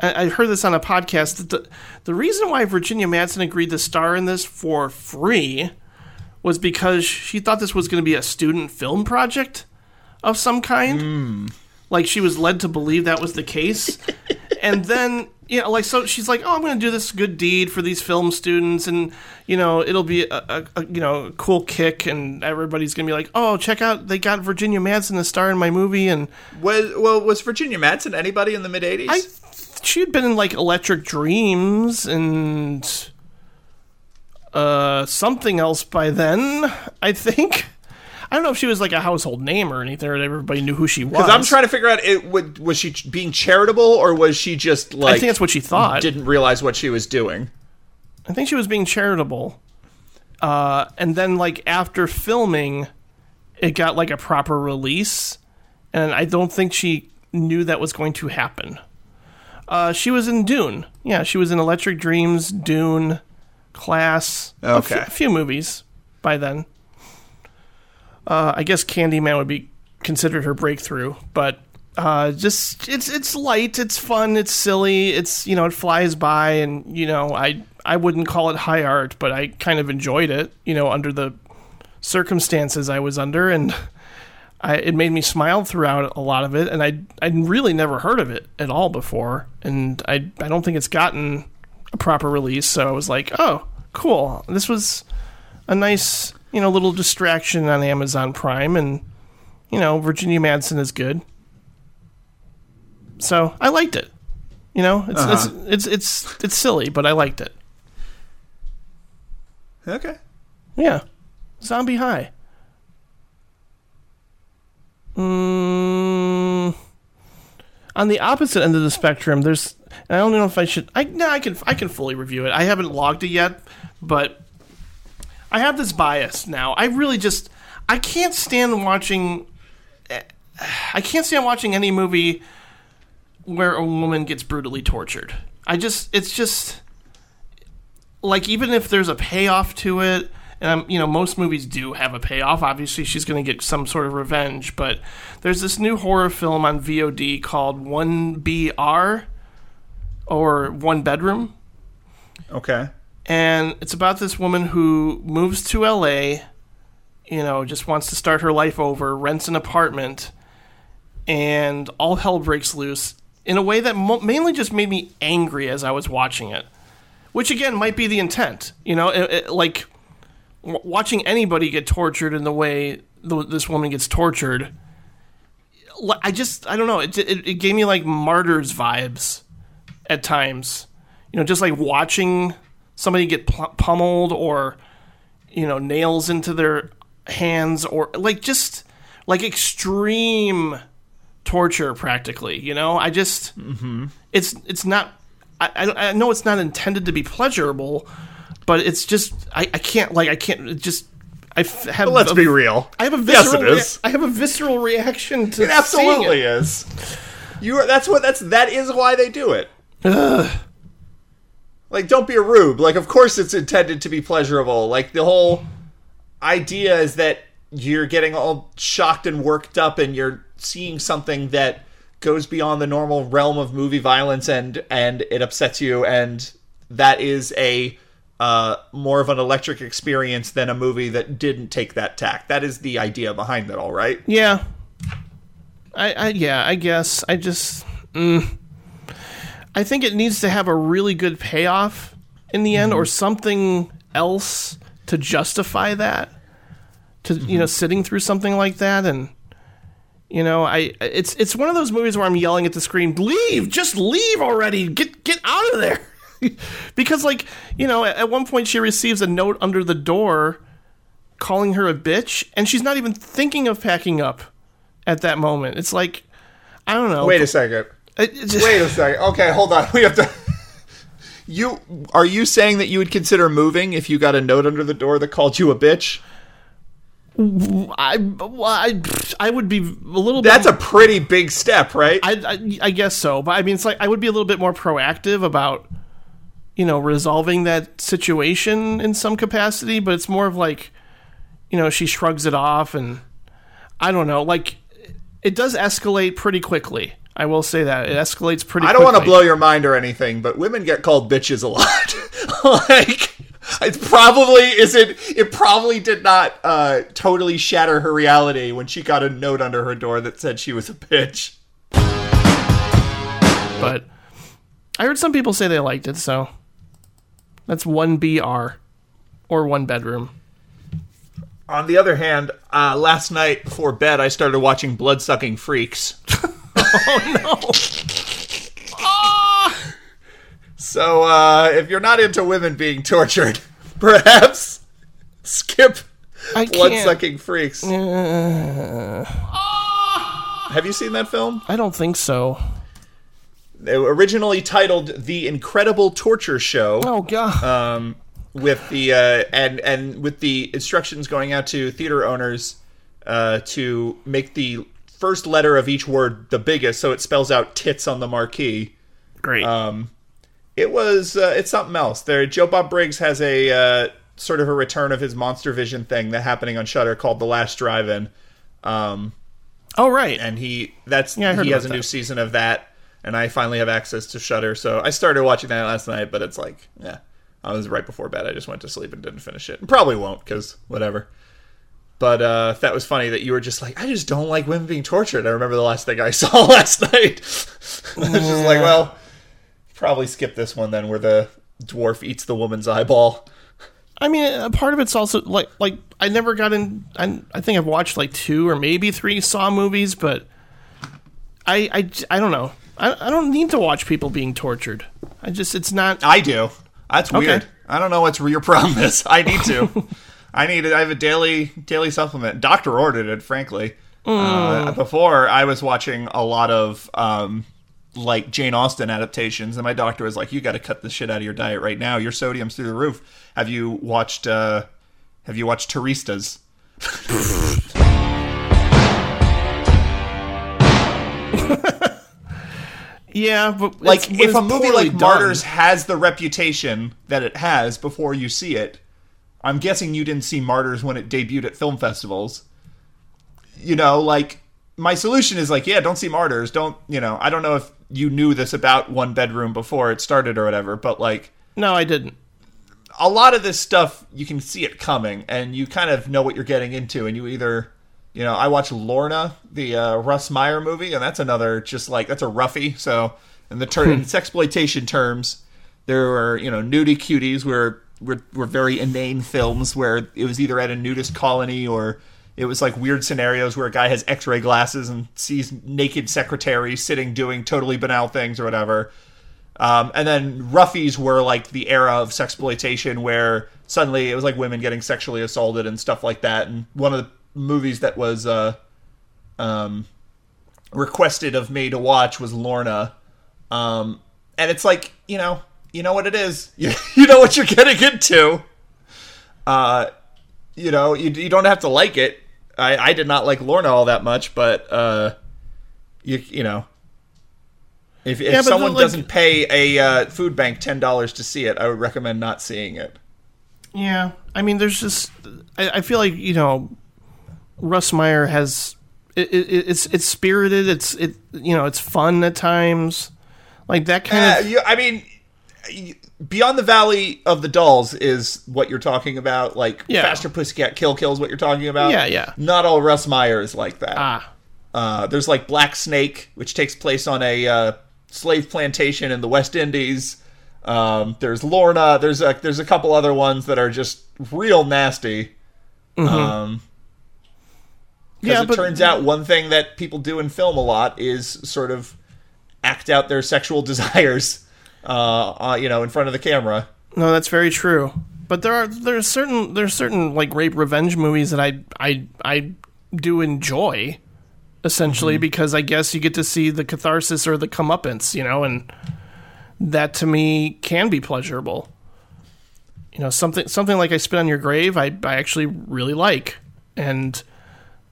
[0.00, 1.36] I, I heard this on a podcast.
[1.36, 1.68] That the,
[2.04, 5.70] the reason why Virginia Madsen agreed to star in this for free
[6.42, 9.66] was because she thought this was going to be a student film project
[10.22, 11.00] of some kind.
[11.00, 11.46] Hmm.
[11.90, 13.98] Like she was led to believe that was the case.
[14.62, 17.36] and then you know, like so she's like, oh, I'm going to do this good
[17.36, 19.12] deed for these film students, and
[19.46, 23.04] you know, it'll be a, a, a you know a cool kick, and everybody's going
[23.06, 26.06] to be like, oh, check out, they got Virginia Madsen to star in my movie,
[26.06, 26.28] and
[26.60, 29.84] Was well was Virginia Madsen anybody in the mid '80s?
[29.84, 33.09] She had been in like Electric Dreams and
[34.52, 36.72] uh something else by then,
[37.02, 37.66] I think.
[38.30, 40.74] I don't know if she was like a household name or anything, or everybody knew
[40.74, 41.12] who she was.
[41.12, 44.54] Because I'm trying to figure out, it would, was she being charitable or was she
[44.54, 46.00] just like I think that's what she thought.
[46.00, 47.50] didn't realize what she was doing?
[48.28, 49.60] I think she was being charitable.
[50.40, 52.86] Uh, and then, like, after filming,
[53.58, 55.38] it got like a proper release.
[55.92, 58.78] And I don't think she knew that was going to happen.
[59.66, 60.86] Uh, she was in Dune.
[61.02, 63.20] Yeah, she was in Electric Dreams, Dune,
[63.72, 64.54] Class.
[64.62, 64.98] Okay.
[64.98, 65.84] A few movies
[66.22, 66.66] by then.
[68.26, 69.70] Uh, I guess Candyman would be
[70.02, 71.60] considered her breakthrough, but
[71.96, 76.52] uh, just it's it's light, it's fun, it's silly, it's you know it flies by,
[76.52, 80.30] and you know I I wouldn't call it high art, but I kind of enjoyed
[80.30, 81.34] it, you know, under the
[82.00, 83.74] circumstances I was under, and
[84.60, 87.98] I, it made me smile throughout a lot of it, and I I'd really never
[87.98, 91.44] heard of it at all before, and I I don't think it's gotten
[91.92, 95.04] a proper release, so I was like, oh, cool, this was
[95.68, 99.00] a nice you know little distraction on Amazon Prime, and
[99.70, 101.20] you know Virginia Madsen is good,
[103.18, 104.10] so I liked it.
[104.74, 107.52] You know, it's it's, it's it's it's silly, but I liked it.
[109.86, 110.16] Okay.
[110.76, 111.02] Yeah.
[111.62, 112.30] Zombie High.
[115.16, 116.74] Mm,
[117.96, 119.74] on the opposite end of the spectrum, there's.
[120.08, 120.90] I don't know if I should.
[120.94, 121.56] I no, I can.
[121.66, 122.52] I can fully review it.
[122.52, 123.60] I haven't logged it yet,
[124.00, 124.40] but
[125.50, 126.72] I have this bias now.
[126.74, 127.50] I really just.
[127.88, 129.46] I can't stand watching.
[130.94, 132.42] I can't stand watching any movie
[133.44, 135.34] where a woman gets brutally tortured.
[135.66, 136.14] I just.
[136.14, 136.80] It's just
[138.22, 140.30] like even if there's a payoff to it
[140.60, 143.62] and um, you know most movies do have a payoff obviously she's going to get
[143.62, 145.00] some sort of revenge but
[145.40, 149.24] there's this new horror film on vod called 1br
[150.30, 151.54] or one bedroom
[152.50, 152.88] Okay.
[153.26, 156.40] and it's about this woman who moves to LA,
[157.26, 160.32] you know, just wants to start her life over, rents an apartment,
[161.28, 163.14] and all hell breaks loose
[163.44, 166.64] in a way that mo- mainly just made me angry as I was watching it.
[167.32, 169.86] Which again might be the intent, you know, it, it- like
[170.62, 174.74] w- watching anybody get tortured in the way th- this woman gets tortured.
[176.22, 176.98] I just I don't know.
[177.00, 179.42] It, it it gave me like martyrs vibes
[180.10, 180.86] at times.
[181.32, 182.52] You know, just like watching
[182.96, 184.76] somebody get pl- pummeled or
[185.50, 186.90] you know nails into their
[187.26, 188.84] hands or like just
[189.26, 190.78] like extreme
[191.44, 194.06] torture practically you know i just mm-hmm.
[194.32, 195.12] it's it's not
[195.60, 198.06] I, I know it's not intended to be pleasurable
[198.66, 201.06] but it's just i, I can't like i can't it just
[201.56, 202.90] i f- have Let's a- be real.
[202.98, 203.62] i have a visceral.
[203.62, 204.00] Yes, it is.
[204.04, 206.46] rea- i have a visceral reaction to It absolutely it.
[206.46, 206.86] is.
[207.60, 207.86] You are.
[207.86, 208.22] That's what.
[208.22, 209.68] That's that is why they do it.
[211.90, 212.78] Like, don't be a rube.
[212.78, 214.88] Like, of course it's intended to be pleasurable.
[214.88, 215.64] Like, the whole
[216.40, 217.40] idea is that
[217.72, 221.84] you're getting all shocked and worked up, and you're seeing something that
[222.20, 226.52] goes beyond the normal realm of movie violence, and and it upsets you, and
[226.90, 227.98] that is a
[228.38, 232.48] uh, more of an electric experience than a movie that didn't take that tack.
[232.48, 234.20] That is the idea behind it, all right?
[234.26, 234.64] Yeah.
[235.94, 237.84] I, I yeah, I guess I just
[238.14, 238.58] mm,
[239.74, 242.14] I think it needs to have a really good payoff
[242.52, 243.08] in the end or mhm.
[243.08, 246.30] something else to justify that.
[247.24, 247.68] To you know, mhm.
[247.68, 249.28] sitting through something like that and
[250.30, 253.16] you know, I it's it's one of those movies where I'm yelling at the screen,
[253.16, 253.68] "Leave!
[253.68, 254.88] Just leave already!
[254.88, 256.00] Get get out of there!"
[256.94, 257.46] because like,
[257.76, 260.60] you know, at, at one point she receives a note under the door
[261.38, 264.42] calling her a bitch and she's not even thinking of packing up
[265.04, 265.78] at that moment.
[265.78, 266.22] It's like
[266.86, 267.26] I don't know.
[267.26, 267.86] Wait a second.
[268.22, 269.22] Uh, just- Wait a second.
[269.22, 269.88] Okay, hold on.
[269.94, 270.28] We have to.
[271.46, 271.80] You
[272.14, 274.94] are you saying that you would consider moving if you got a note under the
[274.94, 276.20] door that called you a bitch?
[277.38, 278.18] I,
[278.62, 279.00] I
[279.40, 282.20] I would be a little That's bit a pretty big step, right?
[282.22, 284.44] I, I I guess so, but I mean it's like I would be a little
[284.46, 285.88] bit more proactive about
[286.76, 290.92] you know resolving that situation in some capacity, but it's more of like
[291.70, 293.20] you know she shrugs it off and
[293.98, 294.76] I don't know, like
[295.42, 297.14] it does escalate pretty quickly.
[297.36, 298.86] I will say that it escalates pretty.
[298.86, 301.68] I don't want to blow your mind or anything, but women get called bitches a
[301.68, 302.14] lot.
[302.88, 303.38] like
[303.80, 305.16] it probably isn't.
[305.36, 309.84] It probably did not uh, totally shatter her reality when she got a note under
[309.84, 311.56] her door that said she was a bitch.
[313.80, 314.04] but
[314.98, 316.48] I heard some people say they liked it, so
[317.66, 318.72] that's one BR
[319.48, 320.30] or one bedroom.
[321.68, 326.20] On the other hand, uh, last night before bed, I started watching Bloodsucking Freaks.
[326.94, 327.70] Oh no!
[330.80, 333.60] So uh, if you're not into women being tortured,
[334.00, 334.80] perhaps
[335.42, 335.98] skip
[336.56, 336.72] I can't.
[336.72, 337.82] Bloodsucking Freaks.
[340.70, 341.62] Have you seen that film?
[341.68, 342.58] I don't think so.
[343.84, 347.02] It originally titled The Incredible Torture Show.
[347.04, 347.62] Oh god.
[347.62, 348.16] um,
[348.54, 352.76] with the uh, and and with the instructions going out to theater owners
[353.26, 354.86] uh, to make the
[355.20, 358.96] first letter of each word the biggest, so it spells out tits on the marquee.
[359.42, 359.64] Great.
[359.64, 360.10] Um,
[360.76, 362.22] it was uh, it's something else.
[362.22, 366.04] There, Joe Bob Briggs has a uh, sort of a return of his Monster Vision
[366.06, 368.30] thing that happening on Shudder called The Last Drive-In.
[368.82, 369.32] Um,
[369.98, 370.38] oh right.
[370.40, 372.04] and he that's Yeah, he has a about new that.
[372.04, 372.88] season of that
[373.22, 376.40] and i finally have access to Shudder so i started watching that last night but
[376.40, 377.18] it's like yeah
[377.62, 379.88] i was right before bed i just went to sleep and didn't finish it and
[379.88, 381.28] probably won't because whatever
[382.20, 384.86] but uh that was funny that you were just like i just don't like women
[384.86, 387.40] being tortured i remember the last thing i saw last night
[388.16, 389.16] i was just like well
[389.94, 391.48] probably skip this one then where the
[391.82, 393.48] dwarf eats the woman's eyeball
[394.22, 397.06] I mean, a part of it's also like like I never got in.
[397.16, 400.46] I, I think I've watched like two or maybe three Saw movies, but
[401.66, 402.72] I I, I don't know.
[402.98, 405.06] I, I don't need to watch people being tortured.
[405.42, 406.22] I just it's not.
[406.22, 406.68] I do.
[407.10, 407.46] That's Okay.
[407.46, 407.66] weird.
[407.88, 409.22] I don't know what's your problem is.
[409.24, 410.06] I need to.
[410.52, 410.92] I need it.
[410.92, 412.60] I have a daily daily supplement.
[412.60, 413.42] Doctor ordered it.
[413.42, 413.94] Frankly,
[414.26, 417.64] uh, before I was watching a lot of um,
[418.16, 421.30] like Jane Austen adaptations, and my doctor was like, "You got to cut this shit
[421.30, 422.16] out of your diet right now.
[422.16, 424.46] Your sodium's through the roof." Have you watched?
[424.46, 424.86] Uh,
[425.44, 426.58] have you watched Turistas?
[433.32, 435.20] Yeah, but Like, if a movie like done.
[435.20, 438.98] Martyrs has the reputation that it has before you see it,
[439.62, 442.64] I'm guessing you didn't see Martyrs when it debuted at film festivals.
[443.76, 444.60] You know, like,
[444.96, 446.70] my solution is like, yeah, don't see Martyrs.
[446.70, 450.20] Don't, you know, I don't know if you knew this about One Bedroom before it
[450.20, 452.34] started or whatever, but like, no, I didn't.
[453.18, 456.42] a lot of this stuff, you can see it coming and you kind of know
[456.42, 457.92] what you're getting into, and you either.
[458.32, 462.28] You know, I watch Lorna, the uh, Russ Meyer movie, and that's another just like
[462.28, 462.92] that's a roughie.
[462.92, 463.32] So,
[463.72, 465.64] in the ter- in sexploitation terms,
[466.06, 470.60] there were you know nudie cuties were were were very inane films where it was
[470.60, 472.20] either at a nudist colony or
[472.56, 477.02] it was like weird scenarios where a guy has X-ray glasses and sees naked secretaries
[477.02, 479.10] sitting doing totally banal things or whatever.
[479.76, 484.56] Um, and then roughies were like the era of sexploitation where suddenly it was like
[484.56, 486.66] women getting sexually assaulted and stuff like that.
[486.66, 488.74] And one of the movies that was uh,
[489.58, 490.04] um,
[490.92, 493.14] requested of me to watch was Lorna.
[493.70, 494.20] Um,
[494.58, 495.62] and it's like, you know,
[495.92, 496.72] you know what it is.
[496.76, 498.62] You, you know what you're getting into.
[499.66, 500.06] Uh,
[500.74, 502.38] you know, you, you don't have to like it.
[502.78, 505.34] I, I did not like Lorna all that much, but uh,
[506.22, 506.86] you you know,
[508.24, 509.66] if, if Yeah, someone like- doesn't pay
[509.96, 513.18] a uh, food bank ten dollars to see it, I would recommend not seeing it.
[513.92, 515.30] Yeah, I mean, there's just
[515.76, 516.88] I, I feel like you know,
[517.78, 518.96] Russ Meyer has
[519.36, 520.88] it, it, it's it's spirited.
[520.88, 523.30] It's it you know it's fun at times,
[523.88, 524.70] like that kind Uh, of.
[524.70, 525.24] you, I mean,
[526.48, 529.76] Beyond the Valley of the Dolls is what you're talking about.
[529.76, 530.22] Like Yeah.
[530.22, 532.10] Faster Pussycat Kill Kill is what you're talking about.
[532.12, 532.52] Yeah, yeah.
[532.56, 534.16] Not all Russ Meyer is like that.
[534.18, 534.52] Ah,
[534.94, 537.92] Uh, there's like Black Snake, which takes place on a uh,
[538.28, 540.36] slave plantation in the West Indies.
[540.84, 542.18] Um, there's Lorna.
[542.20, 545.52] There's a there's a couple other ones that are just real nasty.
[546.16, 546.80] Um,
[548.42, 548.46] Mm-hmm.
[548.46, 551.18] yeah, because it but turns out one thing that people do in film a lot
[551.18, 552.16] is sort of
[552.82, 554.64] act out their sexual desires,
[555.04, 556.88] uh, uh, you know, in front of the camera.
[557.16, 558.12] no, that's very true.
[558.48, 562.72] But there are there's certain there's certain like rape revenge movies that I I I
[563.14, 564.18] do enjoy,
[564.84, 565.40] essentially Mm-hmm.
[565.40, 568.92] because I guess you get to see the catharsis or the comeuppance, you know, and
[569.78, 571.88] that to me can be pleasurable.
[573.12, 576.58] You know, something something like I Spit on Your Grave, I I actually really like,
[576.96, 577.40] and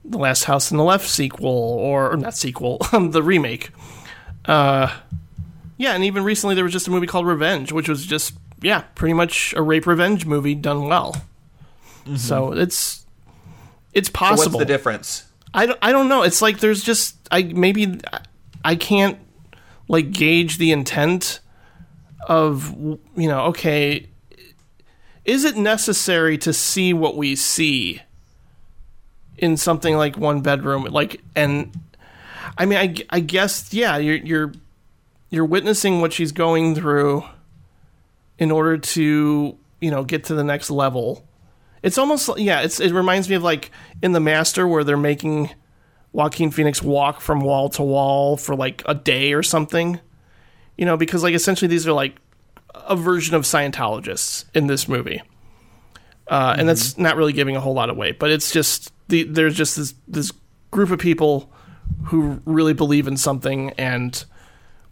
[0.05, 3.71] the Last House on the Left sequel or, or not sequel, the remake.
[4.45, 4.93] Uh,
[5.79, 8.81] yeah, and even recently there was just a movie called Revenge, which was just yeah,
[8.93, 11.13] pretty much a rape revenge movie done well.
[12.03, 12.17] Mm-hmm.
[12.17, 13.05] So it's
[13.93, 14.51] it's So possible.
[14.51, 15.23] what's the difference?
[15.53, 16.21] I don't, I don't know.
[16.23, 17.99] It's like there's just I maybe
[18.63, 19.17] I can't
[19.87, 21.39] like gauge the intent
[22.27, 22.69] of
[23.15, 24.05] you know okay
[25.25, 28.01] is it necessary to see what we see
[29.37, 31.71] in something like one bedroom like and
[32.57, 34.51] I mean I, I guess yeah you're you're
[35.29, 37.23] you're witnessing what she's going through
[38.37, 41.27] in order to you know get to the next level.
[41.83, 42.61] It's almost yeah.
[42.61, 43.71] It's it reminds me of like
[44.01, 45.51] in the Master where they're making
[46.11, 49.99] Joaquin Phoenix walk from wall to wall for like a day or something.
[50.77, 52.15] You know, because like essentially these are like
[52.73, 55.21] a version of Scientologists in this movie,
[56.27, 58.11] uh, and that's not really giving a whole lot of away.
[58.13, 60.31] But it's just the there's just this this
[60.71, 61.51] group of people
[62.05, 64.23] who really believe in something and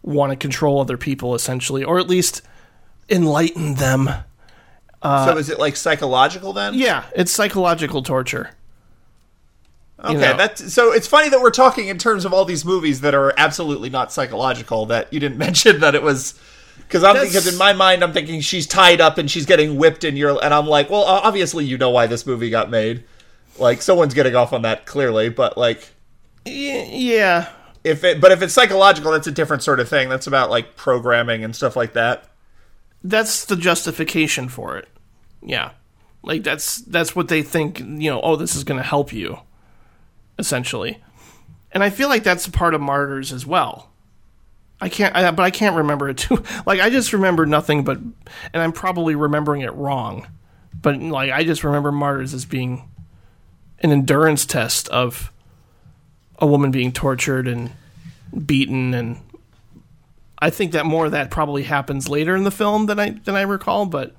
[0.02, 2.42] want to control other people essentially, or at least
[3.08, 4.08] enlighten them.
[5.00, 6.74] Uh, so is it like psychological then?
[6.74, 8.50] Yeah, it's psychological torture.
[10.04, 10.36] Okay, know.
[10.36, 13.34] that's so it's funny that we're talking in terms of all these movies that are
[13.36, 14.86] absolutely not psychological.
[14.86, 16.38] That you didn't mention that it was
[16.76, 20.04] because I'm because in my mind I'm thinking she's tied up and she's getting whipped
[20.04, 23.04] and you're and I'm like, well, obviously you know why this movie got made.
[23.58, 25.88] Like someone's getting off on that clearly, but like
[26.44, 27.52] yeah,
[27.84, 30.08] if it but if it's psychological, that's a different sort of thing.
[30.08, 32.24] That's about like programming and stuff like that.
[33.02, 34.88] that's the justification for it.
[35.42, 35.70] Yeah.
[36.22, 39.38] Like that's that's what they think, you know, oh this is going to help you
[40.38, 41.02] essentially.
[41.72, 43.90] And I feel like that's a part of martyrs as well.
[44.80, 46.42] I can't I, but I can't remember it too.
[46.66, 50.26] Like I just remember nothing but and I'm probably remembering it wrong.
[50.80, 52.88] But like I just remember martyrs as being
[53.80, 55.32] an endurance test of
[56.38, 57.70] a woman being tortured and
[58.46, 59.18] beaten and
[60.40, 63.34] I think that more of that probably happens later in the film than I than
[63.34, 64.14] I recall, but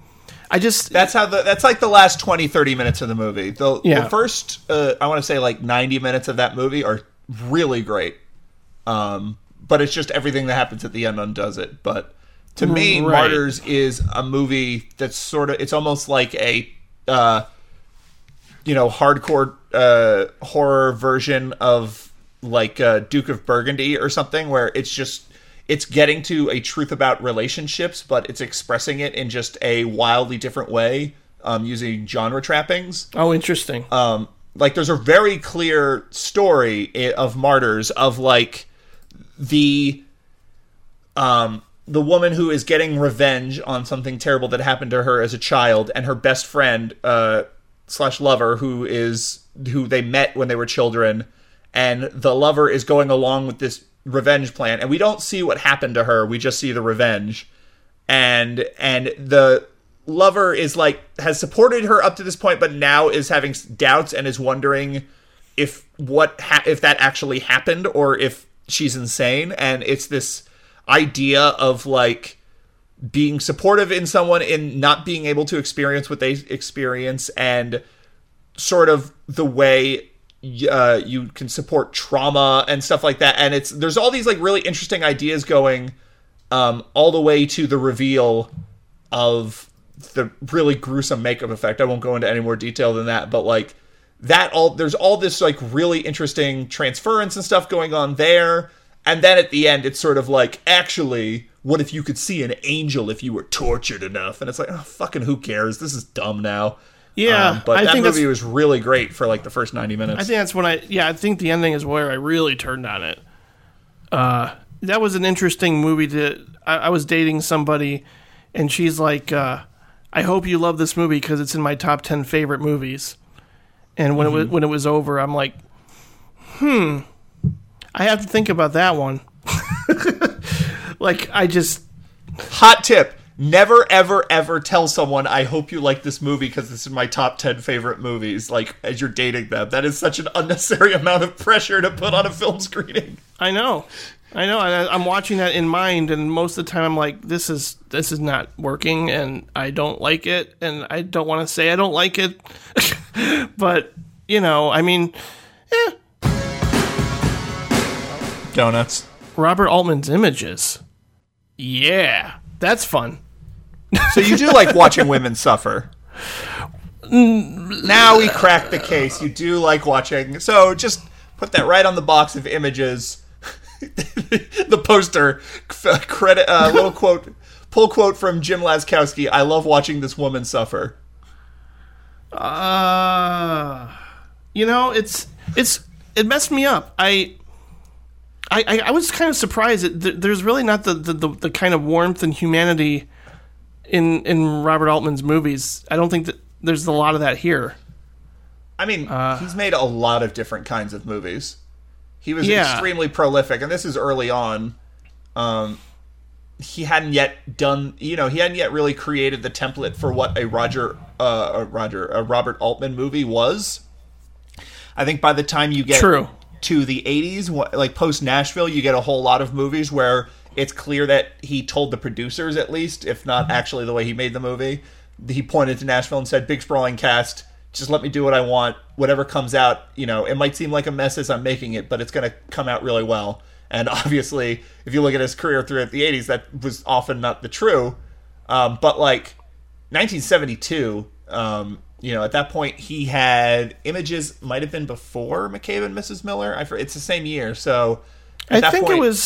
[0.51, 3.51] I just That's how the that's like the last 20 30 minutes of the movie.
[3.51, 4.01] The, Yeah.
[4.01, 7.01] the first uh, I want to say like 90 minutes of that movie are
[7.45, 8.17] really great.
[8.86, 11.84] Um but it's just everything that happens at the end undoes it.
[11.84, 12.13] But
[12.55, 13.11] to me Right.
[13.11, 16.70] Martyrs is a movie that's sort of it's almost like a
[17.07, 17.43] uh
[18.65, 22.09] you know hardcore uh horror version of
[22.41, 25.23] like uh, Duke of Burgundy or something where it's just
[25.67, 30.37] it's getting to a truth about relationships but it's expressing it in just a wildly
[30.37, 31.13] different way
[31.43, 33.85] um, using genre trappings oh interesting.
[33.91, 38.67] um, like there's a very clear story of martyrs of like
[39.37, 40.03] the
[41.15, 45.33] um the woman who is getting revenge on something terrible that happened to her as
[45.33, 47.43] a child and her best friend uh
[47.87, 49.39] slash lover who is
[49.71, 51.25] who they met when they were children
[51.74, 55.59] and the lover is going along with this revenge plan and we don't see what
[55.59, 57.49] happened to her we just see the revenge.
[58.07, 59.67] And and the
[60.07, 64.13] lover is like has supported her up to this point but now is having doubts
[64.13, 65.05] and is wondering
[65.55, 69.51] if what ha- if that actually happened or if she's insane.
[69.53, 70.43] And it's this
[70.88, 72.38] idea of like
[73.11, 77.84] being supportive in someone in not being able to experience what they experience and
[78.57, 80.09] sort of the way
[80.69, 84.39] uh, you can support trauma and stuff like that and it's there's all these like
[84.39, 85.91] really interesting ideas going
[86.51, 88.49] um, all the way to the reveal
[89.11, 89.69] of
[90.13, 91.81] the really gruesome makeup effect.
[91.81, 93.75] I won't go into any more detail than that, but like
[94.21, 98.71] that all there's all this like really interesting transference and stuff going on there.
[99.05, 102.41] And then at the end it's sort of like actually what if you could see
[102.43, 104.39] an angel if you were tortured enough?
[104.41, 105.79] And it's like, oh, fucking who cares?
[105.79, 106.77] This is dumb now.
[107.20, 109.95] Yeah, Um, but I that think movie was really great for like the first 90
[109.95, 110.20] minutes.
[110.20, 112.86] I think that's when I yeah, I think the ending is where I really turned
[112.86, 113.20] on it.
[114.11, 118.03] Uh that was an interesting movie to I, I was dating somebody
[118.53, 119.63] and she's like uh
[120.11, 123.15] I hope you love this movie because it's in my top 10 favorite movies.
[123.97, 125.53] And when it was when it was over, I'm like,
[126.38, 126.99] "Hmm,
[127.93, 129.20] I have to think about that one."
[130.99, 131.84] like I just
[132.39, 133.18] Hot tip.
[133.41, 137.07] Never, ever, ever tell someone, I hope you like this movie because this is my
[137.07, 139.69] top 10 favorite movies, like as you're dating them.
[139.69, 143.17] That is such an unnecessary amount of pressure to put on a film screening.
[143.39, 143.85] I know.
[144.35, 144.59] I know.
[144.59, 147.77] I, I'm watching that in mind, and most of the time I'm like, "This is
[147.91, 151.71] this is not working," and I don't like it, and I don't want to say
[151.71, 152.41] I don't like it,
[153.57, 153.93] but
[154.27, 155.13] you know, I mean,
[155.71, 155.91] eh,
[158.53, 159.07] Donuts.
[159.37, 160.79] Robert Altman's images,
[161.57, 163.19] yeah, that's fun.
[164.11, 165.89] So you do like watching women suffer.
[167.11, 169.21] Now we crack the case.
[169.21, 170.39] You do like watching.
[170.39, 171.01] So just
[171.37, 173.23] put that right on the box of images.
[173.79, 177.33] the poster credit uh, little quote
[177.71, 179.29] pull quote from Jim Laskowski.
[179.31, 180.97] I love watching this woman suffer.
[182.31, 183.95] Uh,
[184.53, 185.79] you know, it's it's
[186.15, 186.93] it messed me up.
[186.97, 187.35] I.
[188.51, 191.49] I, I, I was kind of surprised that there's really not the, the, the, the
[191.51, 193.07] kind of warmth and humanity
[193.89, 195.85] in in Robert Altman's movies.
[195.91, 197.75] I don't think that there's a lot of that here.
[198.77, 199.09] I mean,
[199.39, 201.57] he's made a lot of different kinds of movies.
[202.21, 202.71] He was Yeah.
[202.71, 204.75] extremely prolific, and this is early on.
[205.35, 205.79] Um,
[206.61, 210.37] he hadn't yet done you know he hadn't yet really created the template for what
[210.37, 213.81] a Roger uh a Roger a Robert Altman movie was.
[214.97, 216.27] I think by the time you get True.
[216.61, 220.72] to the 80s like post Nashville you get a whole lot of movies where it's
[220.72, 224.34] clear that he told the producers at least if not actually the way he made
[224.34, 224.82] the movie.
[225.28, 228.41] He pointed to Nashville and said big sprawling cast just let me do what I
[228.41, 228.76] want.
[228.95, 231.88] Whatever comes out you know it might seem like a mess as I'm making it
[231.89, 233.41] but it's going to come out really well.
[233.70, 237.41] And obviously if you look at his career throughout the 80s that was often not
[237.41, 237.95] the true.
[238.47, 239.36] Um, but like
[239.91, 245.86] 1972 um, you know at that point he had images might have been before mccabe
[245.86, 246.56] and mrs miller.
[246.58, 248.02] I, for- it's the same year so
[248.50, 249.22] I think it was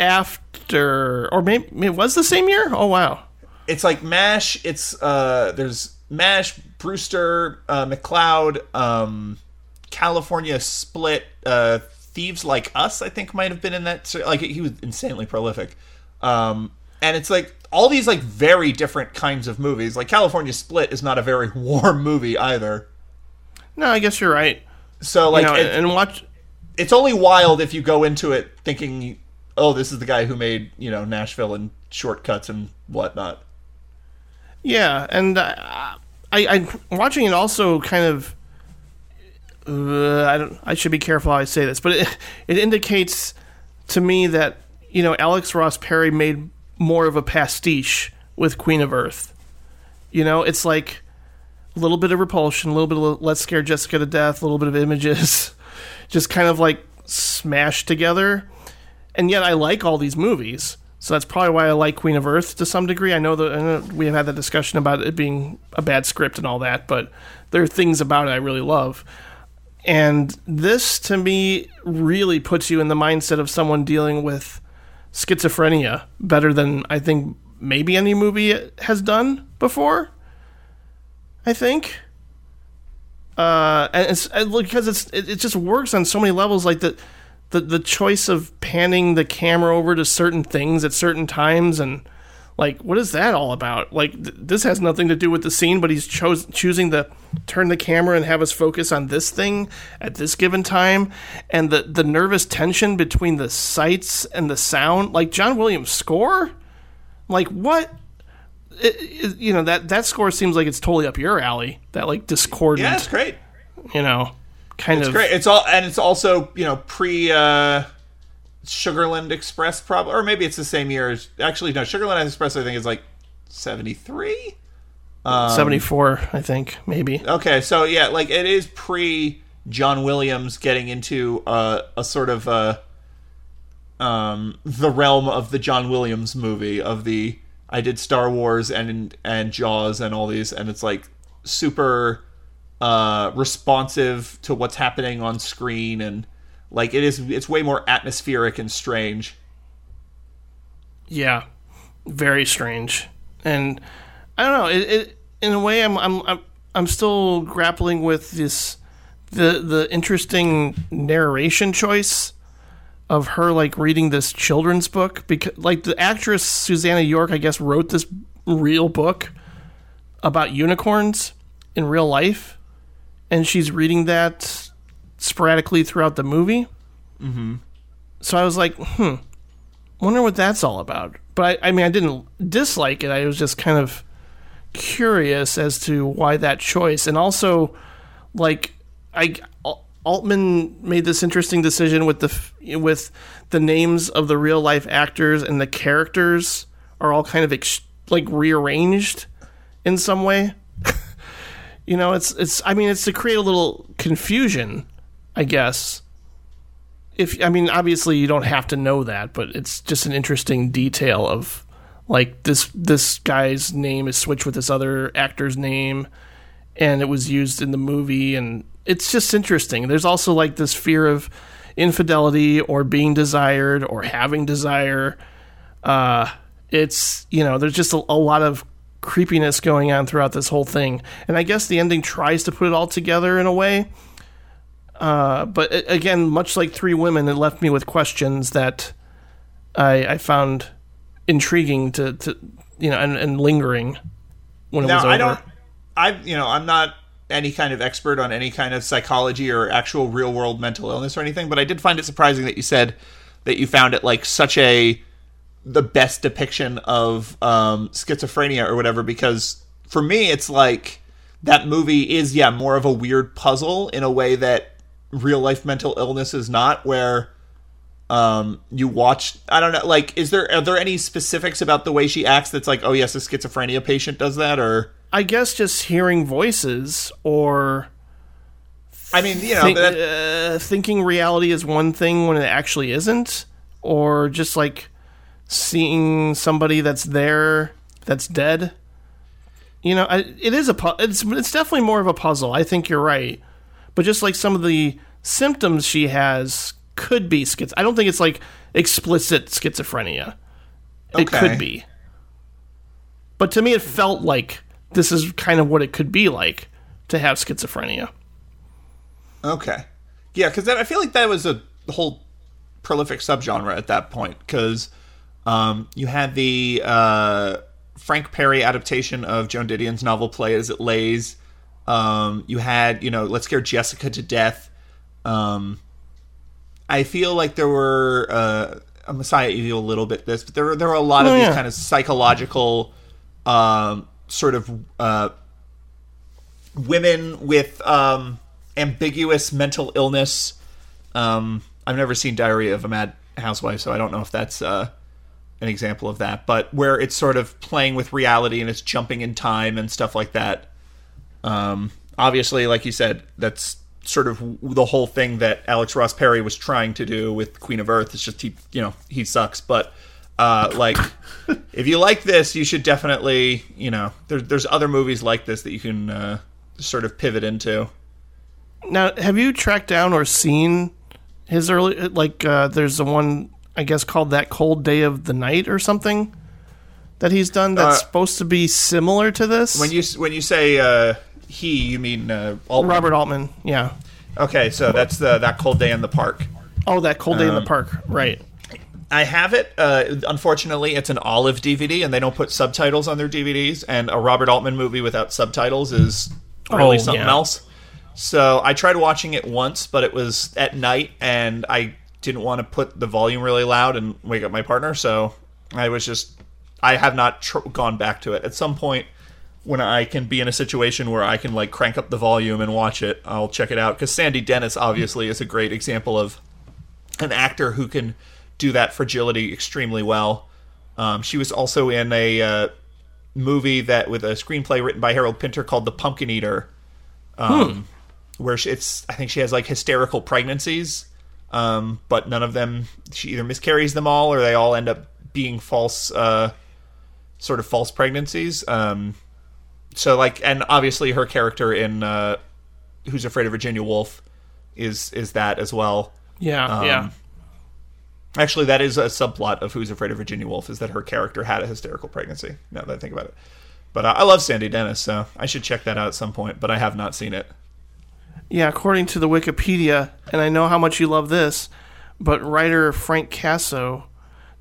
[0.00, 2.68] after, or maybe it was the same year.
[2.72, 3.24] Oh wow.
[3.66, 9.36] it's like mash it's uh there's mash brewster uh mccloud um
[9.90, 14.60] california split uh thieves like us i think might have been in that like he
[14.62, 15.76] was insanely prolific
[16.22, 16.70] um
[17.02, 21.02] and it's like all these like very different kinds of movies like california split is
[21.02, 22.88] not a very warm movie either
[23.76, 24.62] No, I guess you're right.
[25.02, 26.24] so like you know, it- and watch.
[26.78, 29.18] it's only wild if you go into it thinking
[29.58, 33.42] oh this is the guy who made you know nashville and short cuts and whatnot
[34.62, 35.98] Yeah, and uh, I,
[36.32, 38.34] I watching it also kind of.
[39.66, 40.58] Uh, I don't.
[40.64, 43.34] I should be careful how I say this, but it, it indicates
[43.88, 44.58] to me that
[44.90, 49.34] you know Alex Ross Perry made more of a pastiche with Queen of Earth.
[50.10, 51.02] You know, it's like
[51.76, 54.44] a little bit of repulsion, a little bit of Let's Scare Jessica to Death, a
[54.44, 55.54] little bit of images,
[56.08, 58.48] just kind of like smashed together.
[59.18, 60.78] And yet I like all these movies.
[61.00, 63.12] So that's probably why I like Queen of Earth to some degree.
[63.12, 66.46] I know that we have had that discussion about it being a bad script and
[66.46, 67.10] all that, but
[67.50, 69.04] there are things about it I really love.
[69.84, 74.60] And this to me really puts you in the mindset of someone dealing with
[75.12, 80.10] schizophrenia better than I think maybe any movie has done before.
[81.46, 81.98] I think.
[83.36, 86.66] Uh, and it's because it's it, it just works on so many levels.
[86.66, 86.96] Like the,
[87.50, 92.08] the the choice of panning the camera over to certain things at certain times, and
[92.56, 93.92] like what is that all about?
[93.92, 97.10] Like th- this has nothing to do with the scene, but he's chose choosing to
[97.46, 99.68] turn the camera and have us focus on this thing
[100.00, 101.10] at this given time,
[101.50, 105.12] and the the nervous tension between the sights and the sound.
[105.12, 106.52] Like John Williams' score,
[107.28, 107.92] like what?
[108.80, 111.80] It, it, you know that that score seems like it's totally up your alley.
[111.92, 113.34] That like discordant, yeah it's great
[113.94, 114.32] you know,
[114.78, 115.30] kind It's of great.
[115.30, 117.84] It's all and it's also you know pre uh,
[118.64, 121.10] Sugarland Express, probably, or maybe it's the same year.
[121.10, 123.02] as Actually, no, Sugarland Express I think is like
[123.48, 124.54] seventy three.
[125.54, 127.22] seventy four, I think maybe.
[127.26, 132.48] Okay, so yeah, like it is pre John Williams getting into uh, a sort of
[132.48, 132.78] uh,
[134.00, 139.16] um, the realm of the John Williams movie of the I did Star Wars and
[139.24, 141.08] and Jaws and all these, and it's like
[141.44, 142.24] super
[142.80, 146.26] uh, responsive to what's happening on screen and
[146.70, 149.36] like it is it's way more atmospheric and strange.
[151.08, 151.44] Yeah,
[152.06, 153.08] very strange,
[153.42, 153.80] and
[154.36, 154.68] I don't know.
[154.68, 156.40] It, it in a way, I'm I'm I'm
[156.74, 158.76] I'm still grappling with this
[159.30, 162.34] the the interesting narration choice
[163.08, 167.60] of her like reading this children's book because like the actress Susannah York, I guess,
[167.60, 168.06] wrote this
[168.46, 169.32] real book
[170.22, 171.32] about unicorns
[171.74, 172.57] in real life,
[173.30, 174.70] and she's reading that
[175.18, 176.66] sporadically throughout the movie.
[177.20, 177.56] Mm-hmm.
[178.20, 179.16] So I was like, hmm,
[180.00, 181.16] wonder what that's all about.
[181.34, 183.10] But I, I mean, I didn't dislike it.
[183.10, 184.04] I was just kind of
[184.72, 187.74] curious as to why that choice, and also
[188.34, 188.74] like
[189.14, 189.34] I
[190.04, 193.10] Altman made this interesting decision with the with
[193.50, 196.66] the names of the real life actors and the characters
[197.00, 199.26] are all kind of ex- like rearranged
[199.84, 200.54] in some way.
[201.88, 202.62] You know, it's it's.
[202.64, 204.86] I mean, it's to create a little confusion,
[205.34, 206.02] I guess
[207.18, 210.70] if I mean obviously you don't have to know that, but it's just an interesting
[210.70, 211.66] detail of
[212.06, 216.06] like this this guy's name is switched with this other actor's name
[216.76, 219.88] and it was used in the movie and it's just interesting.
[219.88, 221.28] There's also like this fear of
[221.76, 225.18] infidelity or being desired or having desire.
[225.82, 226.30] Uh
[226.70, 228.64] it's you know, there's just a, a lot of
[229.00, 231.02] creepiness going on throughout this whole thing.
[231.26, 233.88] And I guess the ending tries to put it all together in a way
[235.00, 238.92] uh, but a- again, much like Three Women, it left me with questions that
[239.74, 240.68] I, I found
[241.26, 242.36] intriguing to, to
[242.78, 243.98] you know and, and lingering
[244.70, 245.12] when it was over.
[245.12, 245.40] I don't,
[245.96, 246.94] I you know I'm not
[247.30, 251.16] any kind of expert on any kind of psychology or actual real world mental illness
[251.16, 252.94] or anything, but I did find it surprising that you said
[253.44, 255.00] that you found it like such a
[255.68, 261.02] the best depiction of um, schizophrenia or whatever because for me it's like
[261.42, 264.76] that movie is yeah more of a weird puzzle in a way that
[265.10, 267.30] real life mental illness is not where
[268.08, 271.92] um you watch i don't know like is there are there any specifics about the
[271.92, 274.92] way she acts that's like oh yes a schizophrenia patient does that or?
[275.12, 277.88] I guess just hearing voices or
[279.12, 282.92] i mean you know think, that, uh, thinking reality is one thing when it actually
[282.92, 283.44] isn't,
[283.82, 284.88] or just like
[285.48, 287.72] seeing somebody that's there
[288.06, 288.72] that's dead.
[289.82, 292.52] You know, I, it is a pu- it's it's definitely more of a puzzle.
[292.52, 293.40] I think you're right,
[293.94, 297.74] but just like some of the symptoms she has could be schiz.
[297.76, 298.40] I don't think it's like
[298.74, 300.34] explicit schizophrenia.
[301.16, 301.38] It Okay.
[301.38, 301.84] could be,
[303.38, 304.60] but to me, it felt like
[304.92, 306.68] this is kind of what it could be like
[307.08, 308.10] to have schizophrenia.
[309.44, 309.84] Okay.
[310.34, 312.22] Yeah, because I feel like that was a whole
[312.82, 314.38] prolific subgenre at that point.
[314.40, 314.90] Because
[315.48, 317.56] um, you had the uh,
[317.96, 321.36] Frank Perry adaptation of Joan Didion's novel play As It Lays.
[321.86, 324.68] Um, you had, you know, Let's Scare Jessica to Death.
[325.24, 325.80] Um,
[326.86, 330.66] I feel like there were uh, a Messiah Evil a little bit this, but there
[330.66, 332.92] were there were a lot of Oh, these kind of psychological
[333.46, 334.70] um, sort of
[335.00, 335.30] uh,
[336.74, 338.38] women with um,
[338.76, 340.60] ambiguous mental illness.
[341.14, 344.60] Um, I've never seen Diary of a Mad Housewife, so I don't know if that's
[344.60, 344.90] uh,
[345.60, 346.46] an example of that.
[346.46, 350.14] But where it's sort of playing with reality and it's jumping in time and stuff
[350.14, 350.70] like that.
[351.44, 356.40] Um, obviously, like you said, that's sort of the whole thing that Alex Ross Perry
[356.40, 358.14] was trying to do with Queen of Earth.
[358.14, 359.60] It's just he, you know, he sucks.
[359.60, 359.92] But
[360.38, 360.96] uh, like,
[361.72, 365.62] if you like this, you should definitely, you know, there, there's other movies like this
[365.62, 366.38] that you can uh,
[366.78, 367.88] sort of pivot into.
[368.88, 370.92] Now, have you tracked down or seen
[371.46, 371.96] his early?
[372.08, 375.78] Like, uh, there's the one I guess called that cold day of the night or
[375.78, 376.34] something
[377.20, 379.78] that he's done that's Uh, supposed to be similar to this.
[379.80, 381.14] When you when you say uh,
[381.48, 382.90] he, you mean uh, Altman.
[382.90, 383.92] Robert Altman, yeah.
[384.36, 386.44] Okay, so that's the that cold day in the park.
[386.86, 388.40] Oh, that cold day in Um, the park, right?
[389.10, 389.72] I have it.
[389.78, 393.82] Uh, unfortunately, it's an olive DVD, and they don't put subtitles on their DVDs.
[393.88, 396.28] And a Robert Altman movie without subtitles is
[396.70, 397.30] really Oh, something yeah.
[397.30, 397.62] else.
[398.14, 402.58] So I tried watching it once, but it was at night, and I didn't want
[402.58, 404.94] to put the volume really loud and wake up my partner.
[404.94, 405.34] So
[405.72, 406.40] I was just,
[406.82, 408.44] I have not tr- gone back to it.
[408.44, 409.06] At some point,
[409.64, 412.60] when I can be in a situation where I can like crank up the volume
[412.60, 413.96] and watch it, I'll check it out.
[413.96, 416.40] Because Sandy Dennis obviously is a great example of
[417.20, 418.14] an actor who can
[418.56, 420.48] do that fragility extremely well.
[420.96, 422.68] Um, she was also in a uh,
[423.34, 426.68] movie that with a screenplay written by Harold Pinter called The Pumpkin Eater,
[427.36, 427.86] um,
[428.38, 431.06] where she, it's I think she has like hysterical pregnancies,
[431.50, 435.06] um, but none of them she either miscarries them all or they all end up
[435.32, 436.52] being false, uh,
[437.38, 438.66] sort of false pregnancies.
[438.68, 439.14] Um,
[439.94, 442.36] so like, and obviously her character in uh,
[443.10, 444.22] Who's Afraid of Virginia Woolf
[444.76, 446.12] is is that as well.
[446.38, 447.10] Yeah, Um, yeah.
[448.36, 451.44] Actually, that is a subplot of Who's Afraid of Virginia Woolf is that her character
[451.44, 452.56] had a hysterical pregnancy.
[452.70, 453.34] Now that I think about it,
[453.92, 456.60] but uh, I love Sandy Dennis, so I should check that out at some point.
[456.60, 457.46] But I have not seen it.
[458.50, 461.68] Yeah, according to the Wikipedia, and I know how much you love this,
[462.18, 464.04] but writer Frank Caso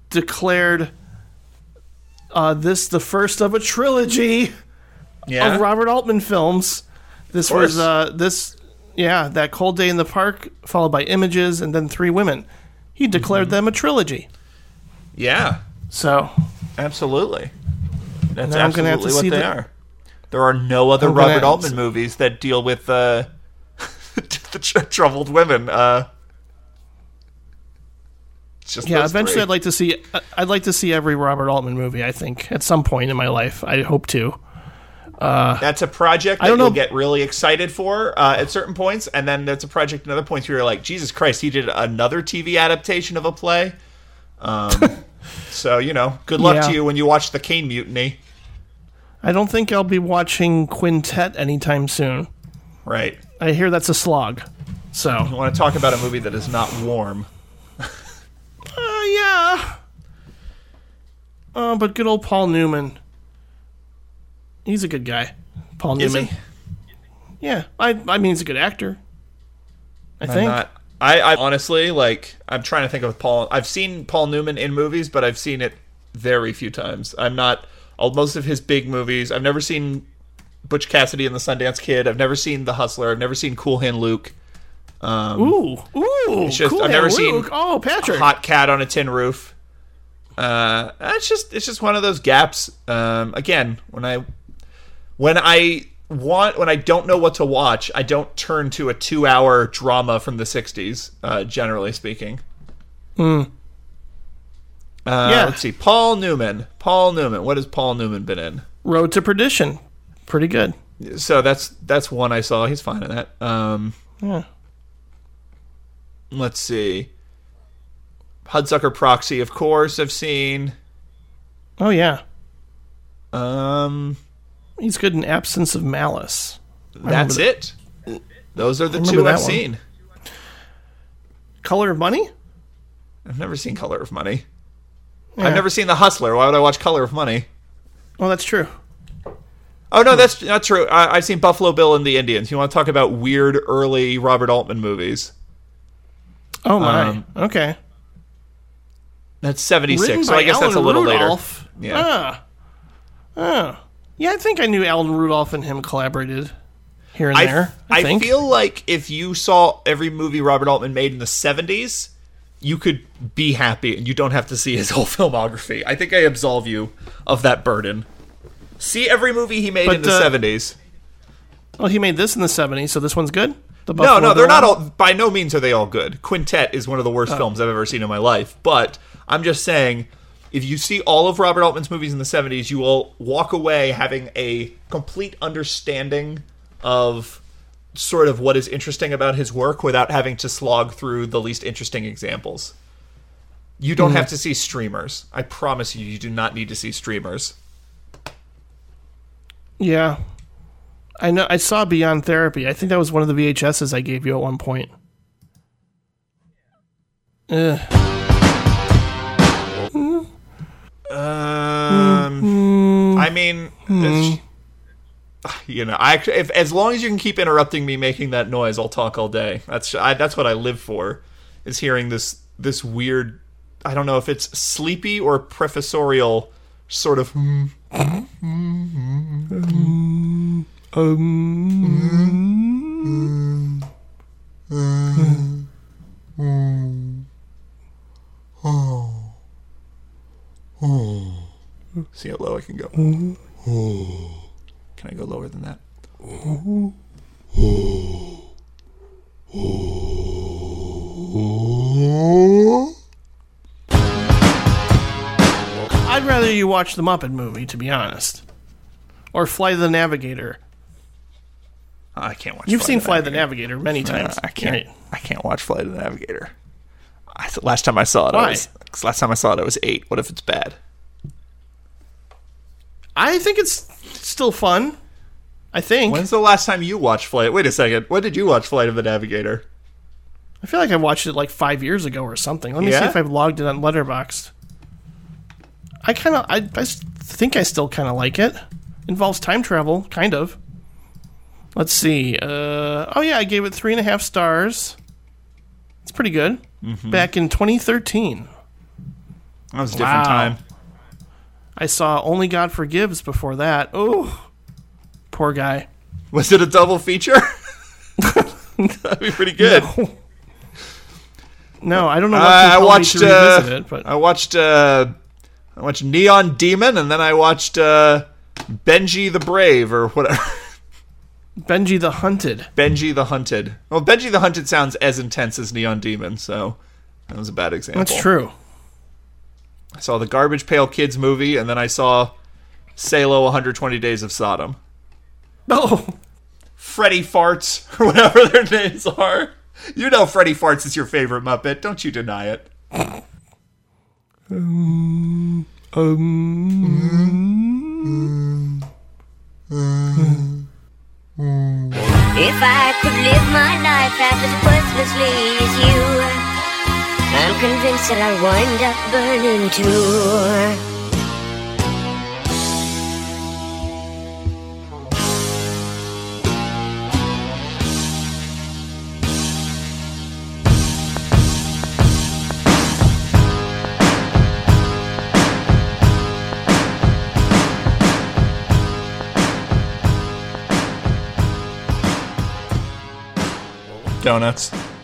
[0.09, 0.89] declared
[2.31, 4.53] uh, this the first of a trilogy
[5.27, 6.83] Yeah, of Robert Altman films.
[7.31, 8.55] This was uh, this,
[8.95, 12.45] yeah, that cold day in the park, followed by Images, and then Three Women.
[12.93, 13.51] He declared Mm-hmm.
[13.51, 14.27] them a trilogy.
[15.15, 15.59] yeah,
[15.89, 16.29] So
[16.77, 17.51] absolutely.
[18.33, 19.71] That's Now I'm have absolutely to what see they the- are.
[20.29, 23.23] There are no other Robert Altman movies that deal with uh,
[24.51, 25.69] the tr- troubled women.
[25.69, 26.07] Uh,
[28.65, 29.41] just yeah, eventually three.
[29.43, 30.03] I'd like to see.
[30.37, 32.03] I'd like to see every Robert Altman movie.
[32.03, 34.37] I think at some point in my life, I hope to.
[35.19, 39.07] That's a project that don't you'll know- get really excited for uh, at certain points,
[39.07, 41.69] and then that's a project at other points where you're like, Jesus Christ, he did
[41.69, 43.73] another TV adaptation of a play.
[44.39, 44.71] Um,
[45.49, 46.61] so you know, good luck Yeah.
[46.67, 48.19] to you when you watch the Caine Mutiny.
[49.23, 52.27] I don't think I'll be watching Quintet anytime soon.
[52.85, 53.17] Right.
[53.39, 54.41] I hear that's a slog.
[54.91, 57.25] So, I want to talk about a movie that is not warm.
[57.79, 57.85] uh,
[58.75, 59.75] yeah.
[61.53, 62.97] Uh, but good old Paul Newman.
[64.65, 65.33] He's a good guy.
[65.77, 66.29] Paul Is Newman.
[66.29, 66.37] he?
[67.39, 68.97] Yeah, I I mean he's a good actor.
[70.19, 70.47] I I'm think.
[70.49, 70.71] not.
[70.99, 72.35] I, I honestly like.
[72.49, 73.47] I'm trying to think of Paul.
[73.51, 75.73] I've seen Paul Newman in movies, but I've seen it
[76.13, 77.13] very few times.
[77.17, 77.65] I'm not.
[77.99, 79.31] all most of his big movies.
[79.31, 80.07] I've never seen
[80.67, 82.07] Butch Cassidy and the Sundance Kid.
[82.07, 83.11] I've never seen The Hustler.
[83.11, 84.33] I've never seen Cool Hand Luke.
[85.01, 88.17] Um, Ooh, ooh, just- cool I've never Hand seen Oh, Patrick.
[88.19, 89.53] Hot Cat on a Tin Roof.
[90.37, 92.69] Uh, it's just it's just one of those gaps.
[92.87, 94.23] Um, again, when I
[95.17, 98.93] when I want when I don't know what to watch, I don't turn to a
[98.93, 101.11] two hour drama from the '60s.
[101.23, 102.39] Uh, generally speaking.
[103.19, 103.45] Uh,
[105.05, 105.45] Yeah.
[105.45, 105.71] Let's see.
[105.71, 106.67] Paul Newman.
[106.79, 107.43] Paul Newman.
[107.43, 108.61] What has Paul Newman been in?
[108.83, 109.79] Road to Perdition.
[110.27, 110.73] Pretty good.
[111.17, 112.65] So that's that's one I saw.
[112.67, 113.29] He's fine in that.
[113.41, 114.43] Um, Yeah.
[116.31, 117.09] let's see.
[118.47, 120.73] Hudsucker Proxy, of course, I've seen.
[121.79, 122.21] Oh yeah.
[123.33, 124.17] Um,
[124.79, 126.59] He's good in Absence of Malice.
[126.95, 127.73] that's it.
[128.55, 129.43] Those are the two I've one.
[129.43, 129.77] seen.
[131.63, 132.29] Color of Money?
[133.27, 134.43] I've never seen Color of Money.
[135.37, 135.47] Yeah.
[135.47, 136.35] I've never seen The Hustler.
[136.35, 137.45] Why would I watch Color of Money?
[138.19, 138.67] Oh, that's true.
[139.91, 140.85] Oh no, that's not true.
[140.87, 142.51] I, I've seen Buffalo Bill and the Indians.
[142.51, 145.31] You want to talk about weird early Robert Altman movies?
[146.65, 147.01] Oh my.
[147.03, 147.77] Um, okay.
[149.41, 150.27] That's seventy six.
[150.27, 151.69] So I guess that's a little Rudolph.
[151.79, 151.87] later.
[151.87, 152.03] Yeah.
[152.03, 152.43] Ah.
[153.37, 153.83] Ah.
[154.17, 156.51] Yeah, I think I knew Alan Rudolph and him collaborated
[157.13, 157.73] here and I, there.
[157.89, 162.09] I, I feel like if you saw every movie Robert Altman made in the 70s,
[162.59, 163.05] you could
[163.35, 165.83] be happy and you don't have to see his whole filmography.
[165.85, 166.91] I think I absolve you
[167.25, 168.05] of that burden.
[168.79, 170.75] See every movie he made But, in the uh, 70s.
[171.79, 173.55] well, he made this in the '70s, so this one's good.
[173.85, 174.79] The No, no, they're not all.
[174.97, 176.21] By no means are they all good.
[176.21, 177.37] Quintet is one of the worst Oh.
[177.37, 178.55] films I've ever seen in my life.
[178.61, 178.97] But
[179.27, 180.07] I'm just saying,
[180.51, 183.91] if you see all of Robert Altman's movies in the 70s, you will walk away
[183.91, 186.43] having a complete understanding
[186.83, 187.41] of
[187.95, 191.63] sort of what is interesting about his work without having to slog through the least
[191.63, 192.73] interesting examples.
[193.79, 194.17] You don't Hmm.
[194.17, 195.25] have to see streamers.
[195.33, 197.53] I promise you, you do not need to see streamers.
[199.79, 200.17] Yeah.
[201.19, 201.47] I know.
[201.49, 202.67] I saw Beyond Therapy.
[202.67, 204.89] I think that was one of the VHSs I gave you at one point.
[207.49, 207.79] Ugh.
[211.09, 214.39] Um, I mean, it's-
[215.67, 218.49] you know, I actually, if as long as you can keep interrupting me making that
[218.49, 219.61] noise, I'll talk all day.
[219.67, 221.23] That's I, that's what I live for,
[221.65, 223.39] is hearing this this weird.
[223.85, 226.51] I don't know if it's sleepy or professorial
[226.89, 227.33] sort of.
[227.91, 228.21] Hmm,
[242.13, 242.87] See how low I can go.
[244.95, 245.79] Can I go lower than that?
[249.53, 249.86] I'd
[256.47, 258.43] rather you watch the Muppet movie, to be honest,
[259.33, 260.57] or Fly the Navigator.
[262.15, 262.67] I can't watch.
[262.67, 263.77] You've Flight seen the Fly the Navigator.
[263.77, 264.39] Many times.
[264.43, 264.87] I can't.
[264.87, 264.95] Right.
[265.11, 266.49] I can't watch Fly the Navigator.
[267.35, 268.49] I, last time I saw it, I Why?
[268.49, 270.05] was 'cause last time I saw it, I was eight.
[270.09, 270.73] What if it's bad?
[273.15, 273.87] I think it's
[274.19, 274.97] still fun.
[275.73, 276.13] I think.
[276.13, 277.53] When's the last time you watched Flight?
[277.53, 278.05] Wait a second.
[278.09, 279.65] When did you watch Flight of the Navigator?
[280.63, 282.73] I feel like I watched it like five years ago or something.
[282.73, 284.51] Let me see if I've logged it on Letterboxd.
[286.07, 288.55] I kind of, I, I think I still kind of like it.
[289.07, 290.57] Involves time travel, kind of.
[291.75, 292.37] Let's see.
[292.41, 294.97] Uh, oh yeah, I gave it three and a half stars.
[296.03, 296.59] It's pretty good.
[296.83, 297.11] Mm-hmm.
[297.11, 298.47] Back in 2013,
[299.73, 300.23] That was a different Wow.
[300.23, 300.57] time.
[301.77, 303.89] I saw Only God Forgives before that.
[303.93, 304.49] Oh,
[305.31, 305.87] poor guy.
[306.31, 307.35] Was it a double feature?
[308.17, 309.83] That'd be pretty good.
[311.79, 313.21] No, I don't know what I, I watched.
[313.21, 314.55] Uh, it, but I watched.
[315.77, 318.25] I watched Neon Demon, and then I watched uh,
[318.55, 320.41] Benji the Brave, or whatever.
[321.59, 322.65] Benji the Hunted.
[322.75, 323.75] Benji the Hunted.
[323.91, 326.77] Well, Benji the Hunted sounds as intense as Neon Demon, so
[327.27, 327.99] that was a bad example.
[327.99, 328.51] That's true.
[329.95, 332.31] I saw the Garbage Pail Kids movie, and then I saw
[332.95, 334.77] Salo 120 Days of Sodom.
[335.69, 336.17] Oh,
[336.75, 339.51] Freddy Farts, or whatever their names are.
[339.95, 341.81] You know Freddy Farts is your favorite Muppet.
[341.81, 342.67] Don't you deny it.
[344.49, 344.55] If
[352.63, 355.99] I could live my life half as worthlessly as you,
[357.35, 360.96] I'm convinced that I'll wind up burning too.
[384.27, 384.96] Donuts.